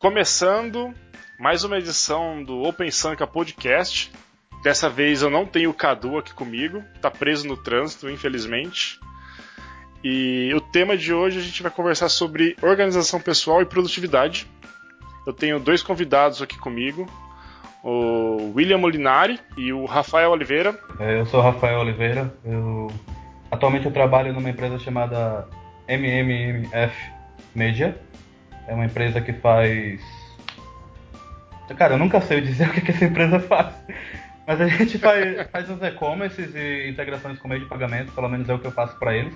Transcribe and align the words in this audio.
Começando 0.00 0.94
mais 1.40 1.64
uma 1.64 1.76
edição 1.76 2.44
do 2.44 2.62
Open 2.62 2.88
Sanka 2.88 3.26
Podcast. 3.26 4.12
Dessa 4.62 4.88
vez 4.88 5.22
eu 5.22 5.28
não 5.28 5.44
tenho 5.44 5.70
o 5.70 5.74
Cadu 5.74 6.16
aqui 6.16 6.32
comigo, 6.32 6.84
tá 7.02 7.10
preso 7.10 7.48
no 7.48 7.56
trânsito, 7.56 8.08
infelizmente. 8.08 9.00
E 10.04 10.54
o 10.54 10.60
tema 10.60 10.96
de 10.96 11.12
hoje 11.12 11.40
a 11.40 11.42
gente 11.42 11.64
vai 11.64 11.72
conversar 11.72 12.08
sobre 12.10 12.54
organização 12.62 13.20
pessoal 13.20 13.60
e 13.60 13.66
produtividade. 13.66 14.46
Eu 15.26 15.32
tenho 15.32 15.58
dois 15.58 15.82
convidados 15.82 16.40
aqui 16.40 16.56
comigo, 16.56 17.04
o 17.82 18.52
William 18.54 18.78
Molinari 18.78 19.40
e 19.56 19.72
o 19.72 19.84
Rafael 19.84 20.30
Oliveira. 20.30 20.78
É, 21.00 21.18
eu 21.18 21.26
sou 21.26 21.40
o 21.40 21.42
Rafael 21.42 21.80
Oliveira. 21.80 22.32
Eu... 22.44 22.86
Atualmente 23.50 23.86
eu 23.86 23.92
trabalho 23.92 24.32
numa 24.32 24.48
empresa 24.48 24.78
chamada 24.78 25.48
MMF 25.88 26.94
Media. 27.52 28.00
É 28.68 28.74
uma 28.74 28.84
empresa 28.84 29.20
que 29.20 29.32
faz 29.32 30.00
Cara, 31.74 31.94
eu 31.94 31.98
nunca 31.98 32.20
sei 32.20 32.40
dizer 32.40 32.68
o 32.68 32.72
que, 32.72 32.80
que 32.80 32.90
essa 32.90 33.04
empresa 33.04 33.40
faz. 33.40 33.74
Mas 34.46 34.60
a 34.60 34.66
gente 34.66 34.98
faz, 34.98 35.46
faz 35.50 35.68
os 35.68 35.82
e-commerces 35.82 36.54
e 36.54 36.88
integrações 36.88 37.38
com 37.38 37.48
meio 37.48 37.60
de 37.60 37.66
pagamento, 37.66 38.12
pelo 38.12 38.28
menos 38.28 38.48
é 38.48 38.54
o 38.54 38.58
que 38.58 38.66
eu 38.66 38.72
faço 38.72 38.98
para 38.98 39.14
eles. 39.14 39.34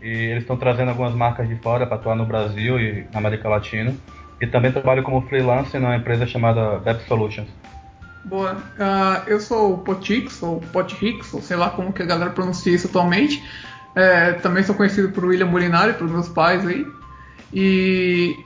E 0.00 0.08
eles 0.08 0.42
estão 0.44 0.56
trazendo 0.56 0.88
algumas 0.88 1.14
marcas 1.14 1.48
de 1.48 1.56
fora 1.56 1.86
para 1.86 1.96
atuar 1.96 2.14
no 2.14 2.24
Brasil 2.24 2.80
e 2.80 3.06
na 3.12 3.18
América 3.18 3.48
Latina. 3.48 3.94
E 4.40 4.46
também 4.46 4.72
trabalho 4.72 5.02
como 5.02 5.20
freelancer 5.22 5.80
numa 5.80 5.96
empresa 5.96 6.26
chamada 6.26 6.80
Web 6.84 7.02
Solutions. 7.06 7.48
Boa. 8.24 8.54
Uh, 8.54 9.28
eu 9.28 9.40
sou 9.40 9.74
o 9.74 9.78
Potix, 9.78 10.42
ou 10.42 10.60
Potrix, 10.72 11.34
ou 11.34 11.42
sei 11.42 11.56
lá 11.56 11.70
como 11.70 11.92
que 11.92 12.02
a 12.02 12.06
galera 12.06 12.30
pronuncia 12.30 12.72
isso 12.72 12.86
atualmente. 12.86 13.42
É, 13.94 14.34
também 14.34 14.62
sou 14.62 14.74
conhecido 14.74 15.10
por 15.10 15.24
William 15.24 15.46
Molinari, 15.46 15.94
pelos 15.94 16.12
meus 16.12 16.28
pais 16.28 16.64
aí. 16.66 16.86
E 17.52 18.36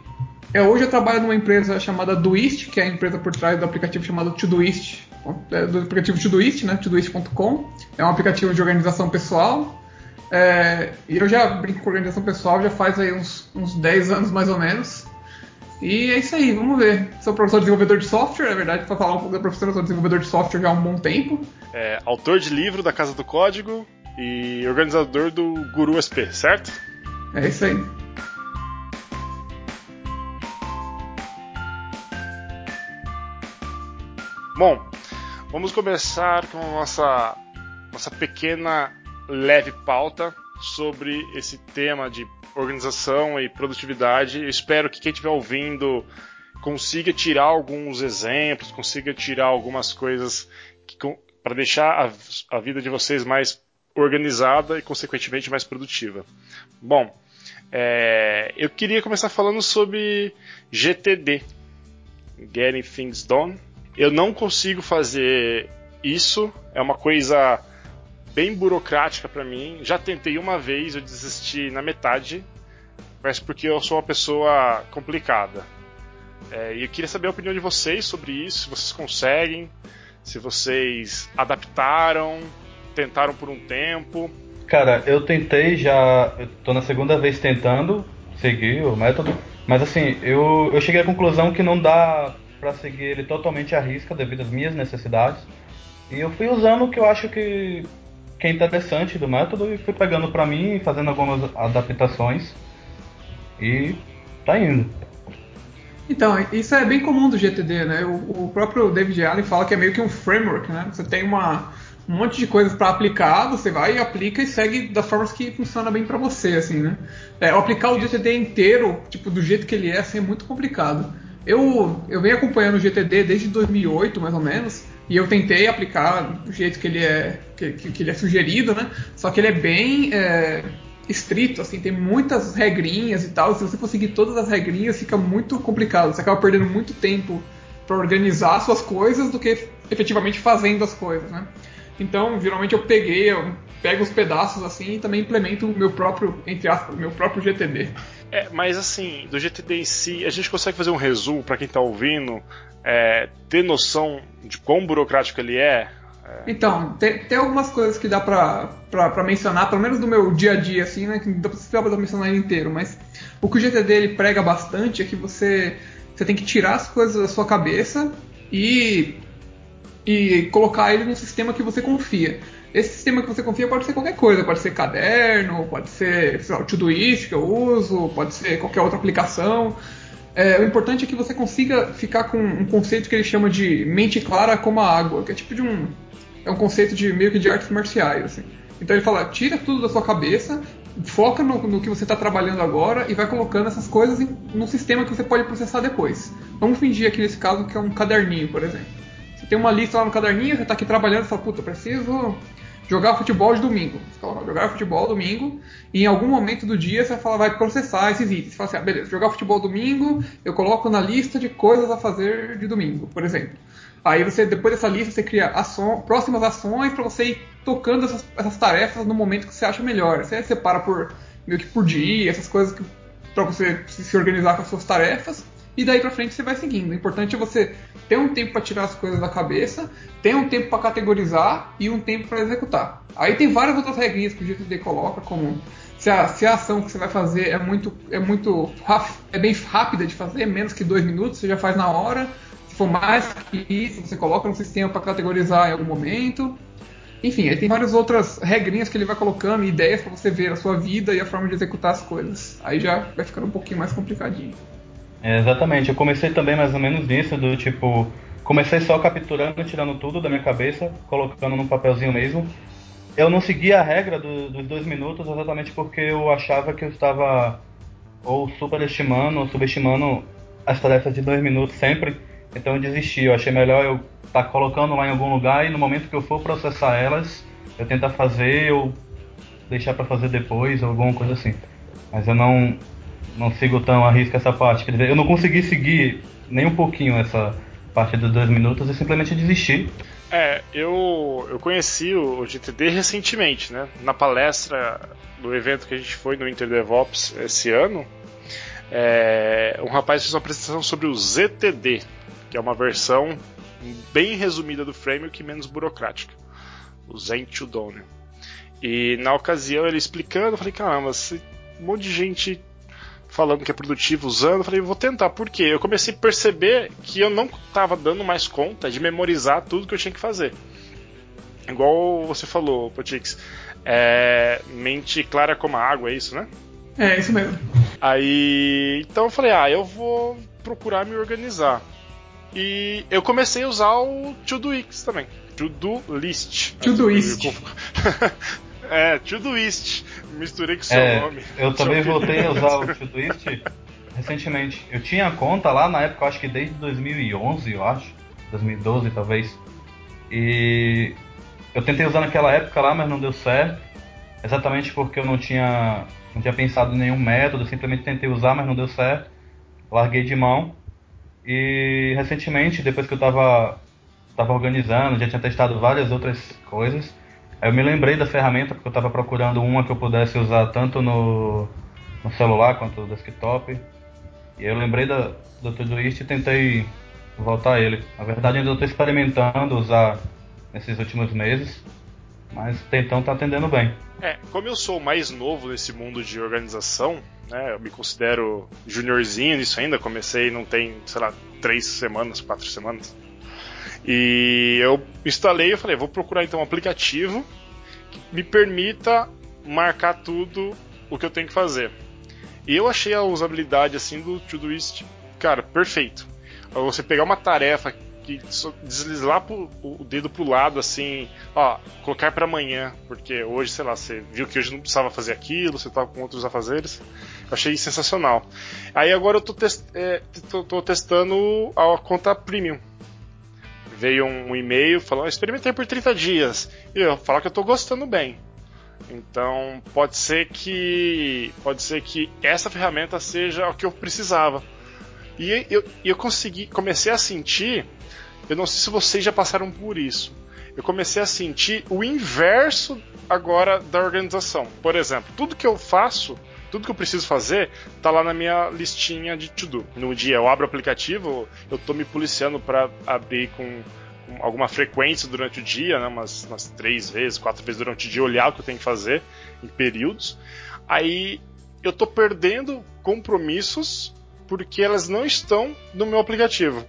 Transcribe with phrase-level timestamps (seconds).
[0.55, 3.65] é, hoje eu trabalho numa empresa chamada Doist, que é a empresa por trás do
[3.65, 5.09] aplicativo chamado Todoist,
[5.51, 7.71] é, do aplicativo Todoist, né, todoist.com.
[7.97, 9.83] É um aplicativo de organização pessoal.
[10.31, 14.31] É, e eu já brinco com organização pessoal já faz aí uns, uns 10 anos
[14.31, 15.07] mais ou menos.
[15.81, 17.09] E é isso aí, vamos ver.
[17.21, 19.83] Sou professor desenvolvedor de software, é verdade, para falar um pouco da profissão, eu sou
[19.83, 21.41] desenvolvedor de software já há um bom tempo.
[21.75, 26.71] É, autor de livro da Casa do Código e organizador do Guru SP, certo?
[27.35, 28.02] É isso aí.
[34.55, 34.79] Bom,
[35.51, 37.39] vamos começar com a nossa,
[37.91, 38.93] nossa pequena
[39.27, 44.43] leve pauta sobre esse tema de organização e produtividade.
[44.43, 46.05] Eu espero que quem estiver ouvindo
[46.61, 50.47] consiga tirar alguns exemplos, consiga tirar algumas coisas
[51.43, 52.13] para deixar a,
[52.57, 53.59] a, vida de vocês mais
[53.95, 56.27] organizada e, consequentemente, mais produtiva.
[56.81, 57.19] Bom,
[57.73, 60.35] é, eu queria começar falando sobre
[60.71, 61.43] GTD,
[62.53, 63.59] Getting Things Done
[63.97, 65.69] eu não consigo fazer
[66.03, 67.61] isso, é uma coisa
[68.35, 69.81] bem burocrática para mim.
[69.83, 72.45] Já tentei uma vez, eu desisti na metade,
[73.23, 75.65] mas porque eu sou uma pessoa complicada.
[76.51, 79.71] É, e eu queria saber a opinião de vocês sobre isso, se vocês conseguem,
[80.25, 82.41] se vocês adaptaram,
[82.95, 84.31] tentaram por um tempo.
[84.67, 88.05] Cara, eu tentei já, eu tô na segunda vez tentando
[88.37, 89.37] seguir o método,
[89.67, 93.81] mas assim, eu, eu cheguei à conclusão que não dá para seguir ele totalmente à
[93.81, 95.43] risca devido às minhas necessidades.
[96.09, 97.85] E eu fui usando o que eu acho que,
[98.39, 102.55] que é interessante do método e fui pegando para mim, fazendo algumas adaptações
[103.61, 103.97] e
[104.47, 104.89] tá indo.
[106.09, 108.05] Então, isso é bem comum do GTD, né?
[108.05, 110.87] O, o, próprio David Allen fala que é meio que um framework, né?
[110.93, 111.73] Você tem uma,
[112.09, 115.51] um monte de coisas para aplicar, você vai e aplica e segue das formas que
[115.51, 116.97] funciona bem para você, assim, né?
[117.41, 121.22] É, aplicar o GTD inteiro, tipo, do jeito que ele é, assim, é muito complicado.
[121.47, 126.23] Eu, eu venho acompanhando o GTD desde 2008, mais ou menos, e eu tentei aplicar
[126.45, 128.91] do jeito que ele é, que, que ele é sugerido, né?
[129.17, 130.65] Só que ele é bem é,
[131.09, 133.55] estrito, assim, tem muitas regrinhas e tal.
[133.55, 136.15] Se você for seguir todas as regrinhas, fica muito complicado.
[136.15, 137.43] Você acaba perdendo muito tempo
[137.87, 141.47] para organizar suas coisas do que efetivamente fazendo as coisas, né?
[141.99, 143.53] Então, geralmente eu peguei, eu
[143.83, 147.91] pego os pedaços assim e também implemento o meu próprio, entre aspas, meu próprio GTD.
[148.33, 151.67] É, mas assim, do GTD em si, a gente consegue fazer um resumo para quem
[151.67, 152.43] está ouvindo,
[152.83, 155.89] é, ter noção de quão burocrático ele é?
[156.25, 156.43] é...
[156.47, 160.57] Então, tem, tem, algumas coisas que dá para mencionar, pelo menos do meu dia a
[160.57, 161.19] dia, assim, né?
[161.19, 162.99] Que não dá para mencionar ele inteiro, mas
[163.39, 165.77] o que o GTD ele prega bastante é que você,
[166.17, 168.11] você tem que tirar as coisas da sua cabeça
[168.51, 169.17] e,
[170.07, 172.41] e colocar ele num sistema que você confia.
[172.75, 176.55] Esse sistema que você confia pode ser qualquer coisa, pode ser caderno, pode ser sei
[176.55, 179.77] lá, o Todoist que eu uso, pode ser qualquer outra aplicação.
[180.35, 183.85] É, o importante é que você consiga ficar com um conceito que ele chama de
[183.85, 185.87] mente clara como a água, que é tipo de um
[186.45, 188.25] é um conceito de meio que de artes marciais.
[188.25, 188.43] Assim.
[188.81, 190.61] Então ele fala, tira tudo da sua cabeça,
[191.05, 194.67] foca no, no que você está trabalhando agora e vai colocando essas coisas em, num
[194.67, 196.33] sistema que você pode processar depois.
[196.59, 198.87] Vamos fingir aqui nesse caso que é um caderninho, por exemplo.
[199.43, 202.37] Você tem uma lista lá no caderninho, você está aqui trabalhando e fala, puta, preciso
[202.89, 203.99] jogar futebol de domingo.
[204.13, 205.61] Você coloca jogar futebol domingo
[205.93, 208.51] e em algum momento do dia você fala, vai processar esses itens.
[208.51, 211.97] Você fala assim, ah, beleza, jogar futebol domingo, eu coloco na lista de coisas a
[211.97, 213.59] fazer de domingo, por exemplo.
[214.05, 218.25] Aí você, depois dessa lista, você cria ação, próximas ações para você ir tocando essas,
[218.37, 220.25] essas, tarefas no momento que você acha melhor.
[220.25, 221.13] Você separa por
[221.47, 222.77] meio que por dia, essas coisas
[223.35, 225.45] para você se organizar com as suas tarefas
[225.77, 226.91] e daí para frente você vai seguindo.
[226.91, 227.75] O importante é você
[228.09, 229.91] ter um tempo para tirar as coisas da cabeça,
[230.23, 233.03] ter um tempo para categorizar e um tempo para executar.
[233.17, 235.61] Aí tem várias outras regrinhas que o GTD coloca, como
[235.99, 238.71] se a, se a ação que você vai fazer é muito, é muito
[239.33, 242.29] é bem rápida de fazer, menos que dois minutos, você já faz na hora.
[242.69, 246.59] Se for mais que isso, você coloca no sistema para categorizar em algum momento.
[247.23, 250.57] Enfim, aí tem várias outras regrinhas que ele vai colocando, ideias para você ver a
[250.57, 252.59] sua vida e a forma de executar as coisas.
[252.65, 254.55] Aí já vai ficando um pouquinho mais complicadinho.
[255.23, 259.99] É, exatamente, eu comecei também mais ou menos nisso, do tipo, comecei só capturando, tirando
[260.01, 262.47] tudo da minha cabeça, colocando num papelzinho mesmo.
[263.17, 266.89] Eu não segui a regra do, dos dois minutos exatamente porque eu achava que eu
[266.89, 267.61] estava
[268.25, 270.25] ou superestimando ou subestimando
[270.67, 272.21] as tarefas de dois minutos sempre.
[272.55, 273.97] Então eu desisti, eu achei melhor eu
[274.27, 277.47] estar tá colocando lá em algum lugar e no momento que eu for processar elas,
[277.79, 278.93] eu tentar fazer ou
[279.69, 281.55] deixar para fazer depois ou alguma coisa assim.
[282.11, 282.79] Mas eu não
[283.37, 284.85] não sigo tão a risco essa parte.
[284.85, 287.55] Quer dizer, eu não consegui seguir nem um pouquinho essa
[287.95, 289.91] parte dos dois minutos e simplesmente desisti.
[290.31, 293.87] É, eu, eu conheci o GTD recentemente, né?
[294.03, 295.01] Na palestra
[295.41, 298.07] do evento que a gente foi no Inter DevOps esse ano,
[298.91, 302.03] é, um rapaz fez uma apresentação sobre o ZTD,
[302.51, 303.37] que é uma versão
[304.13, 306.35] bem resumida do framework menos burocrática,
[307.09, 308.03] o Zen to Done.
[308.83, 311.11] E na ocasião ele explicando, eu falei, caramba,
[311.81, 312.61] um monte de gente
[313.33, 315.31] falando que é produtivo usando, eu falei, vou tentar.
[315.31, 315.63] Por quê?
[315.63, 319.95] Eu comecei a perceber que eu não estava dando mais conta de memorizar tudo que
[319.95, 320.53] eu tinha que fazer.
[321.67, 323.39] Igual você falou, Potix,
[323.87, 326.47] é, mente clara como a água, é isso, né?
[326.99, 327.59] É, isso mesmo.
[327.99, 331.81] Aí, então eu falei, ah, eu vou procurar me organizar.
[332.55, 335.27] E eu comecei a usar o To-Do-X também.
[335.57, 336.75] To-Do List.
[336.83, 337.47] To-Do-List.
[338.93, 340.05] É, Todoist.
[340.33, 341.43] Misturei com seu é, nome.
[341.57, 343.47] Eu também voltei a usar o Todoist
[344.17, 344.87] recentemente.
[344.91, 348.15] Eu tinha conta lá na época, acho que desde 2011, eu acho.
[348.51, 349.59] 2012 talvez.
[350.31, 351.15] E
[351.75, 353.81] eu tentei usar naquela época lá, mas não deu certo.
[354.45, 358.67] Exatamente porque eu não tinha, não tinha pensado em nenhum método, simplesmente tentei usar, mas
[358.67, 359.31] não deu certo.
[359.91, 360.75] Larguei de mão.
[361.45, 363.79] E recentemente, depois que eu estava
[364.37, 367.15] tava organizando, já tinha testado várias outras coisas,
[367.63, 371.01] Eu me lembrei da ferramenta porque eu estava procurando uma que eu pudesse usar tanto
[371.01, 371.69] no,
[372.25, 373.79] no celular quanto no desktop.
[374.59, 375.31] E eu lembrei da,
[375.63, 376.85] do Todoist e tentei
[377.39, 378.03] voltar a ele.
[378.19, 380.19] Na verdade ainda estou experimentando usar
[380.75, 381.81] nesses últimos meses,
[382.53, 383.95] mas então está atendendo bem.
[384.21, 389.57] É, como eu sou mais novo nesse mundo de organização, né, eu me considero juniorzinho
[389.57, 393.15] nisso ainda, comecei não tem, sei lá, três semanas, quatro semanas.
[394.05, 397.45] E eu instalei e falei, vou procurar então um aplicativo
[398.11, 399.29] que me permita
[399.65, 400.75] marcar tudo
[401.09, 401.91] o que eu tenho que fazer.
[402.67, 405.05] E eu achei a usabilidade assim do Todoist,
[405.39, 406.27] cara, perfeito.
[406.73, 408.41] Você pegar uma tarefa que
[408.85, 414.23] deslizar o dedo pro lado assim, ó, colocar para amanhã, porque hoje, sei lá, você
[414.33, 417.03] viu que hoje não precisava fazer aquilo, você tava com outros afazeres.
[417.51, 418.47] Achei sensacional.
[418.95, 422.79] Aí agora eu tô, test, é, tô, tô testando a conta premium
[424.03, 426.69] veio um, e-mail falando, experimentei por 30 dias.
[426.93, 428.37] E eu falar que eu estou gostando bem.
[429.09, 434.61] Então pode ser que pode ser que essa ferramenta seja o que eu precisava.
[435.39, 437.87] E eu, eu consegui, comecei a sentir,
[438.49, 440.35] eu não sei se vocês já passaram por isso.
[440.77, 443.01] Eu comecei a sentir o inverso
[443.31, 444.67] agora da organização.
[444.83, 446.37] Por exemplo, tudo que eu faço
[446.73, 447.71] tudo que eu preciso fazer
[448.01, 449.87] tá lá na minha listinha de to-do.
[449.95, 453.83] No dia eu abro o aplicativo, eu tô me policiando para abrir com,
[454.41, 458.23] alguma frequência durante o dia, né, umas, umas três vezes, quatro vezes durante o dia,
[458.23, 459.21] olhar o que eu tenho que fazer
[459.63, 460.39] em períodos.
[460.89, 461.43] Aí
[461.83, 464.15] eu tô perdendo compromissos
[464.49, 466.87] porque elas não estão no meu aplicativo.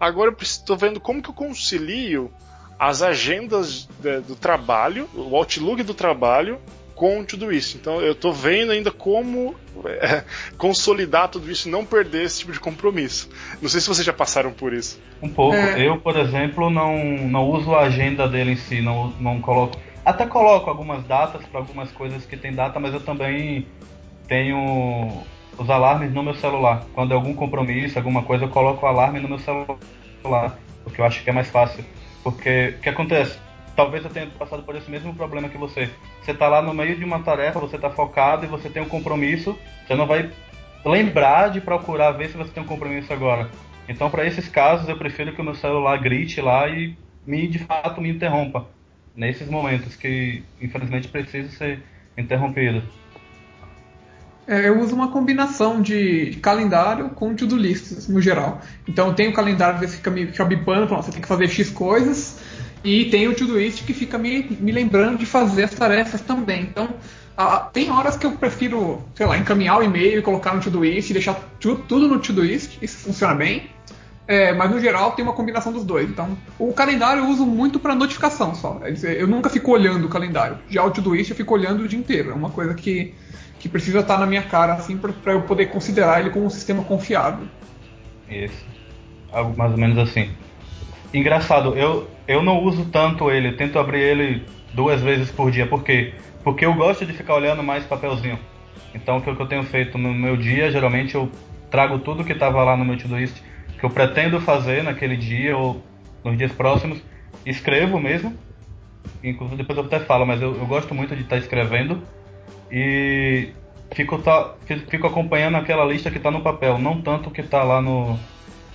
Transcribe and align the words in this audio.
Agora 0.00 0.30
eu 0.30 0.36
estou 0.40 0.76
vendo 0.76 1.00
como 1.00 1.22
que 1.22 1.28
eu 1.28 1.34
concilio 1.34 2.32
as 2.78 3.02
agendas 3.02 3.86
de, 4.00 4.20
do 4.20 4.34
trabalho, 4.34 5.06
o 5.14 5.36
Outlook 5.36 5.82
do 5.82 5.94
trabalho 5.94 6.58
com 6.96 7.22
tudo 7.22 7.52
isso. 7.52 7.76
Então 7.76 8.00
eu 8.00 8.12
estou 8.12 8.32
vendo 8.32 8.72
ainda 8.72 8.90
como 8.90 9.54
é, 9.84 10.24
consolidar 10.58 11.28
tudo 11.28 11.48
isso 11.48 11.68
e 11.68 11.70
não 11.70 11.84
perder 11.84 12.24
esse 12.24 12.40
tipo 12.40 12.52
de 12.52 12.58
compromisso. 12.58 13.28
Não 13.60 13.68
sei 13.68 13.80
se 13.80 13.86
vocês 13.86 14.04
já 14.04 14.12
passaram 14.12 14.50
por 14.50 14.72
isso. 14.72 15.00
Um 15.22 15.28
pouco. 15.28 15.54
É. 15.54 15.86
Eu, 15.86 15.98
por 15.98 16.16
exemplo, 16.16 16.70
não, 16.70 16.98
não 17.18 17.48
uso 17.50 17.72
a 17.74 17.82
agenda 17.82 18.26
dele 18.26 18.52
em 18.52 18.56
si, 18.56 18.80
não, 18.80 19.10
não 19.20 19.40
coloco. 19.40 19.78
Até 20.04 20.26
coloco 20.26 20.70
algumas 20.70 21.04
datas 21.04 21.44
para 21.46 21.60
algumas 21.60 21.92
coisas 21.92 22.24
que 22.24 22.36
tem 22.36 22.52
data, 22.52 22.80
mas 22.80 22.94
eu 22.94 23.00
também 23.00 23.66
tenho 24.26 25.22
os 25.58 25.68
alarmes 25.68 26.12
no 26.12 26.22
meu 26.22 26.34
celular. 26.34 26.86
Quando 26.94 27.12
é 27.12 27.14
algum 27.14 27.34
compromisso, 27.34 27.98
alguma 27.98 28.22
coisa, 28.22 28.44
eu 28.44 28.48
coloco 28.48 28.86
o 28.86 28.88
alarme 28.88 29.20
no 29.20 29.28
meu 29.28 29.38
celular, 29.38 30.58
porque 30.82 31.00
eu 31.00 31.04
acho 31.04 31.22
que 31.22 31.28
é 31.28 31.32
mais 31.32 31.48
fácil. 31.48 31.84
Porque 32.22 32.74
o 32.78 32.80
que 32.80 32.88
acontece? 32.88 33.38
Talvez 33.76 34.02
eu 34.02 34.10
tenha 34.10 34.26
passado 34.26 34.62
por 34.62 34.74
esse 34.74 34.90
mesmo 34.90 35.14
problema 35.14 35.48
que 35.48 35.58
você. 35.58 35.90
Você 36.22 36.32
está 36.32 36.48
lá 36.48 36.62
no 36.62 36.72
meio 36.72 36.96
de 36.96 37.04
uma 37.04 37.22
tarefa, 37.22 37.60
você 37.60 37.76
está 37.76 37.90
focado 37.90 38.44
e 38.44 38.48
você 38.48 38.70
tem 38.70 38.82
um 38.82 38.88
compromisso, 38.88 39.56
você 39.86 39.94
não 39.94 40.06
vai 40.06 40.30
lembrar 40.84 41.50
de 41.50 41.60
procurar 41.60 42.12
ver 42.12 42.30
se 42.30 42.36
você 42.36 42.50
tem 42.50 42.62
um 42.62 42.66
compromisso 42.66 43.12
agora. 43.12 43.50
Então, 43.88 44.10
para 44.10 44.26
esses 44.26 44.48
casos, 44.48 44.88
eu 44.88 44.96
prefiro 44.96 45.32
que 45.32 45.40
o 45.40 45.44
meu 45.44 45.54
celular 45.54 45.96
grite 45.98 46.40
lá 46.40 46.68
e 46.68 46.96
me 47.24 47.46
de 47.46 47.58
fato 47.58 48.00
me 48.00 48.08
interrompa 48.08 48.66
nesses 49.14 49.48
momentos 49.48 49.94
que 49.94 50.42
infelizmente 50.60 51.08
precisa 51.08 51.50
ser 51.50 51.82
interrompido. 52.16 52.82
É, 54.48 54.68
eu 54.68 54.80
uso 54.80 54.94
uma 54.94 55.10
combinação 55.10 55.82
de 55.82 56.38
calendário 56.40 57.10
com 57.10 57.34
to-do 57.34 57.56
lists 57.56 58.08
no 58.08 58.20
geral. 58.20 58.60
Então, 58.88 59.08
eu 59.08 59.14
tenho 59.14 59.30
o 59.30 59.34
calendário 59.34 59.80
que 59.80 59.88
fica 59.88 60.10
me 60.10 60.26
fica 60.26 60.44
bipando, 60.44 60.86
você 60.86 61.10
tem 61.10 61.20
que 61.20 61.26
fazer 61.26 61.48
X 61.48 61.68
coisas, 61.70 62.40
e 62.84 63.06
tem 63.06 63.28
o 63.28 63.34
Todoist 63.34 63.84
que 63.84 63.92
fica 63.92 64.16
me, 64.16 64.56
me 64.60 64.72
lembrando 64.72 65.18
de 65.18 65.26
fazer 65.26 65.64
as 65.64 65.74
tarefas 65.74 66.20
também. 66.20 66.62
Então, 66.62 66.88
tem 67.72 67.90
horas 67.90 68.16
que 68.16 68.26
eu 68.26 68.32
prefiro, 68.32 69.02
sei 69.14 69.26
lá, 69.26 69.36
encaminhar 69.36 69.78
o 69.78 69.82
e-mail 69.82 70.18
e 70.18 70.22
colocar 70.22 70.54
no 70.54 70.62
Todoist 70.62 71.10
e 71.10 71.12
deixar 71.12 71.34
tu, 71.60 71.76
tudo 71.76 72.08
no 72.08 72.18
Todoist, 72.18 72.78
isso 72.80 72.98
funciona 72.98 73.34
bem. 73.34 73.70
É, 74.28 74.52
mas 74.52 74.70
no 74.70 74.80
geral 74.80 75.12
tem 75.12 75.24
uma 75.24 75.34
combinação 75.34 75.72
dos 75.72 75.84
dois. 75.84 76.08
Então, 76.08 76.36
o 76.58 76.72
calendário 76.72 77.22
eu 77.22 77.28
uso 77.28 77.46
muito 77.46 77.78
para 77.78 77.94
notificação 77.94 78.54
só. 78.54 78.80
Eu 79.04 79.28
nunca 79.28 79.48
fico 79.48 79.70
olhando 79.70 80.06
o 80.06 80.08
calendário. 80.08 80.58
Já 80.68 80.84
o 80.84 80.90
Todoist 80.90 81.30
eu 81.30 81.36
fico 81.36 81.54
olhando 81.54 81.84
o 81.84 81.88
dia 81.88 81.98
inteiro. 81.98 82.30
É 82.30 82.34
uma 82.34 82.50
coisa 82.50 82.74
que, 82.74 83.14
que 83.58 83.68
precisa 83.68 84.00
estar 84.00 84.18
na 84.18 84.26
minha 84.26 84.42
cara 84.42 84.74
assim 84.74 84.96
para 84.96 85.32
eu 85.32 85.42
poder 85.42 85.66
considerar 85.66 86.20
ele 86.20 86.30
como 86.30 86.46
um 86.46 86.50
sistema 86.50 86.82
confiável. 86.82 87.46
Isso. 88.28 88.64
Algo 89.30 89.56
mais 89.56 89.70
ou 89.70 89.78
menos 89.78 89.98
assim. 89.98 90.30
Engraçado, 91.12 91.76
eu, 91.76 92.08
eu 92.26 92.42
não 92.42 92.62
uso 92.62 92.86
tanto 92.86 93.30
ele, 93.30 93.52
tento 93.52 93.78
abrir 93.78 94.00
ele 94.00 94.42
duas 94.74 95.00
vezes 95.00 95.30
por 95.30 95.50
dia. 95.50 95.66
Por 95.66 95.82
quê? 95.82 96.14
Porque 96.42 96.64
eu 96.64 96.74
gosto 96.74 97.06
de 97.06 97.12
ficar 97.12 97.34
olhando 97.34 97.62
mais 97.62 97.84
papelzinho. 97.84 98.38
Então 98.94 99.18
o 99.18 99.22
que 99.22 99.28
eu 99.28 99.46
tenho 99.46 99.62
feito 99.62 99.98
no 99.98 100.12
meu 100.12 100.36
dia, 100.36 100.70
geralmente 100.70 101.14
eu 101.14 101.30
trago 101.70 101.98
tudo 101.98 102.24
que 102.24 102.32
estava 102.32 102.62
lá 102.62 102.76
no 102.76 102.84
meu 102.84 102.96
Todoist 102.96 103.42
que 103.78 103.84
eu 103.84 103.90
pretendo 103.90 104.40
fazer 104.40 104.82
naquele 104.82 105.16
dia 105.16 105.56
ou 105.56 105.82
nos 106.24 106.36
dias 106.36 106.52
próximos, 106.52 107.02
escrevo 107.44 108.00
mesmo. 108.00 108.34
Inclusive 109.22 109.56
depois 109.56 109.78
eu 109.78 109.84
até 109.84 110.00
falo, 110.00 110.26
mas 110.26 110.40
eu, 110.40 110.54
eu 110.56 110.66
gosto 110.66 110.94
muito 110.94 111.14
de 111.14 111.22
estar 111.22 111.36
tá 111.36 111.42
escrevendo 111.42 112.02
e 112.70 113.50
fico, 113.92 114.18
tá, 114.18 114.54
fico 114.88 115.06
acompanhando 115.06 115.56
aquela 115.56 115.84
lista 115.84 116.10
que 116.10 116.16
está 116.16 116.30
no 116.30 116.40
papel, 116.40 116.78
não 116.78 117.00
tanto 117.00 117.30
que 117.30 117.40
está 117.40 117.62
lá 117.62 117.80
no, 117.80 118.18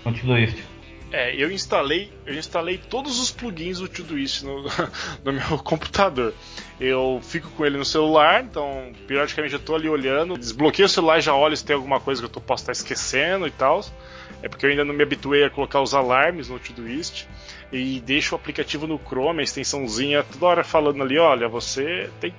no 0.05 0.13
Todoist. 0.13 0.70
É, 1.11 1.35
eu 1.35 1.51
instalei, 1.51 2.09
eu 2.25 2.33
instalei 2.33 2.77
todos 2.77 3.19
os 3.19 3.31
plugins 3.31 3.79
do 3.79 3.87
Todoist 3.89 4.43
no, 4.43 4.63
no 5.25 5.33
meu 5.33 5.57
computador. 5.59 6.33
Eu 6.79 7.19
fico 7.21 7.49
com 7.51 7.65
ele 7.65 7.77
no 7.77 7.83
celular, 7.83 8.43
então 8.43 8.93
periodicamente 9.07 9.53
eu 9.53 9.59
estou 9.59 9.75
ali 9.75 9.89
olhando, 9.89 10.37
desbloqueio 10.37 10.85
o 10.85 10.89
celular 10.89 11.19
e 11.19 11.21
já 11.21 11.35
olho 11.35 11.55
se 11.55 11.65
tem 11.65 11.75
alguma 11.75 11.99
coisa 11.99 12.21
que 12.21 12.25
eu 12.25 12.29
tô, 12.29 12.39
posso 12.39 12.63
estar 12.63 12.71
esquecendo 12.71 13.45
e 13.45 13.51
tal. 13.51 13.83
É 14.41 14.47
porque 14.47 14.65
eu 14.65 14.69
ainda 14.69 14.85
não 14.85 14.93
me 14.93 15.03
habituei 15.03 15.43
a 15.43 15.49
colocar 15.49 15.81
os 15.81 15.93
alarmes 15.93 16.47
no 16.47 16.57
Todoist 16.57 17.27
e 17.71 17.99
deixo 17.99 18.33
o 18.33 18.37
aplicativo 18.37 18.87
no 18.87 18.97
Chrome, 18.97 19.41
a 19.41 19.43
extensãozinha, 19.43 20.23
toda 20.23 20.45
hora 20.45 20.63
falando 20.63 21.03
ali, 21.03 21.17
olha, 21.17 21.47
você 21.47 22.09
tem 22.19 22.33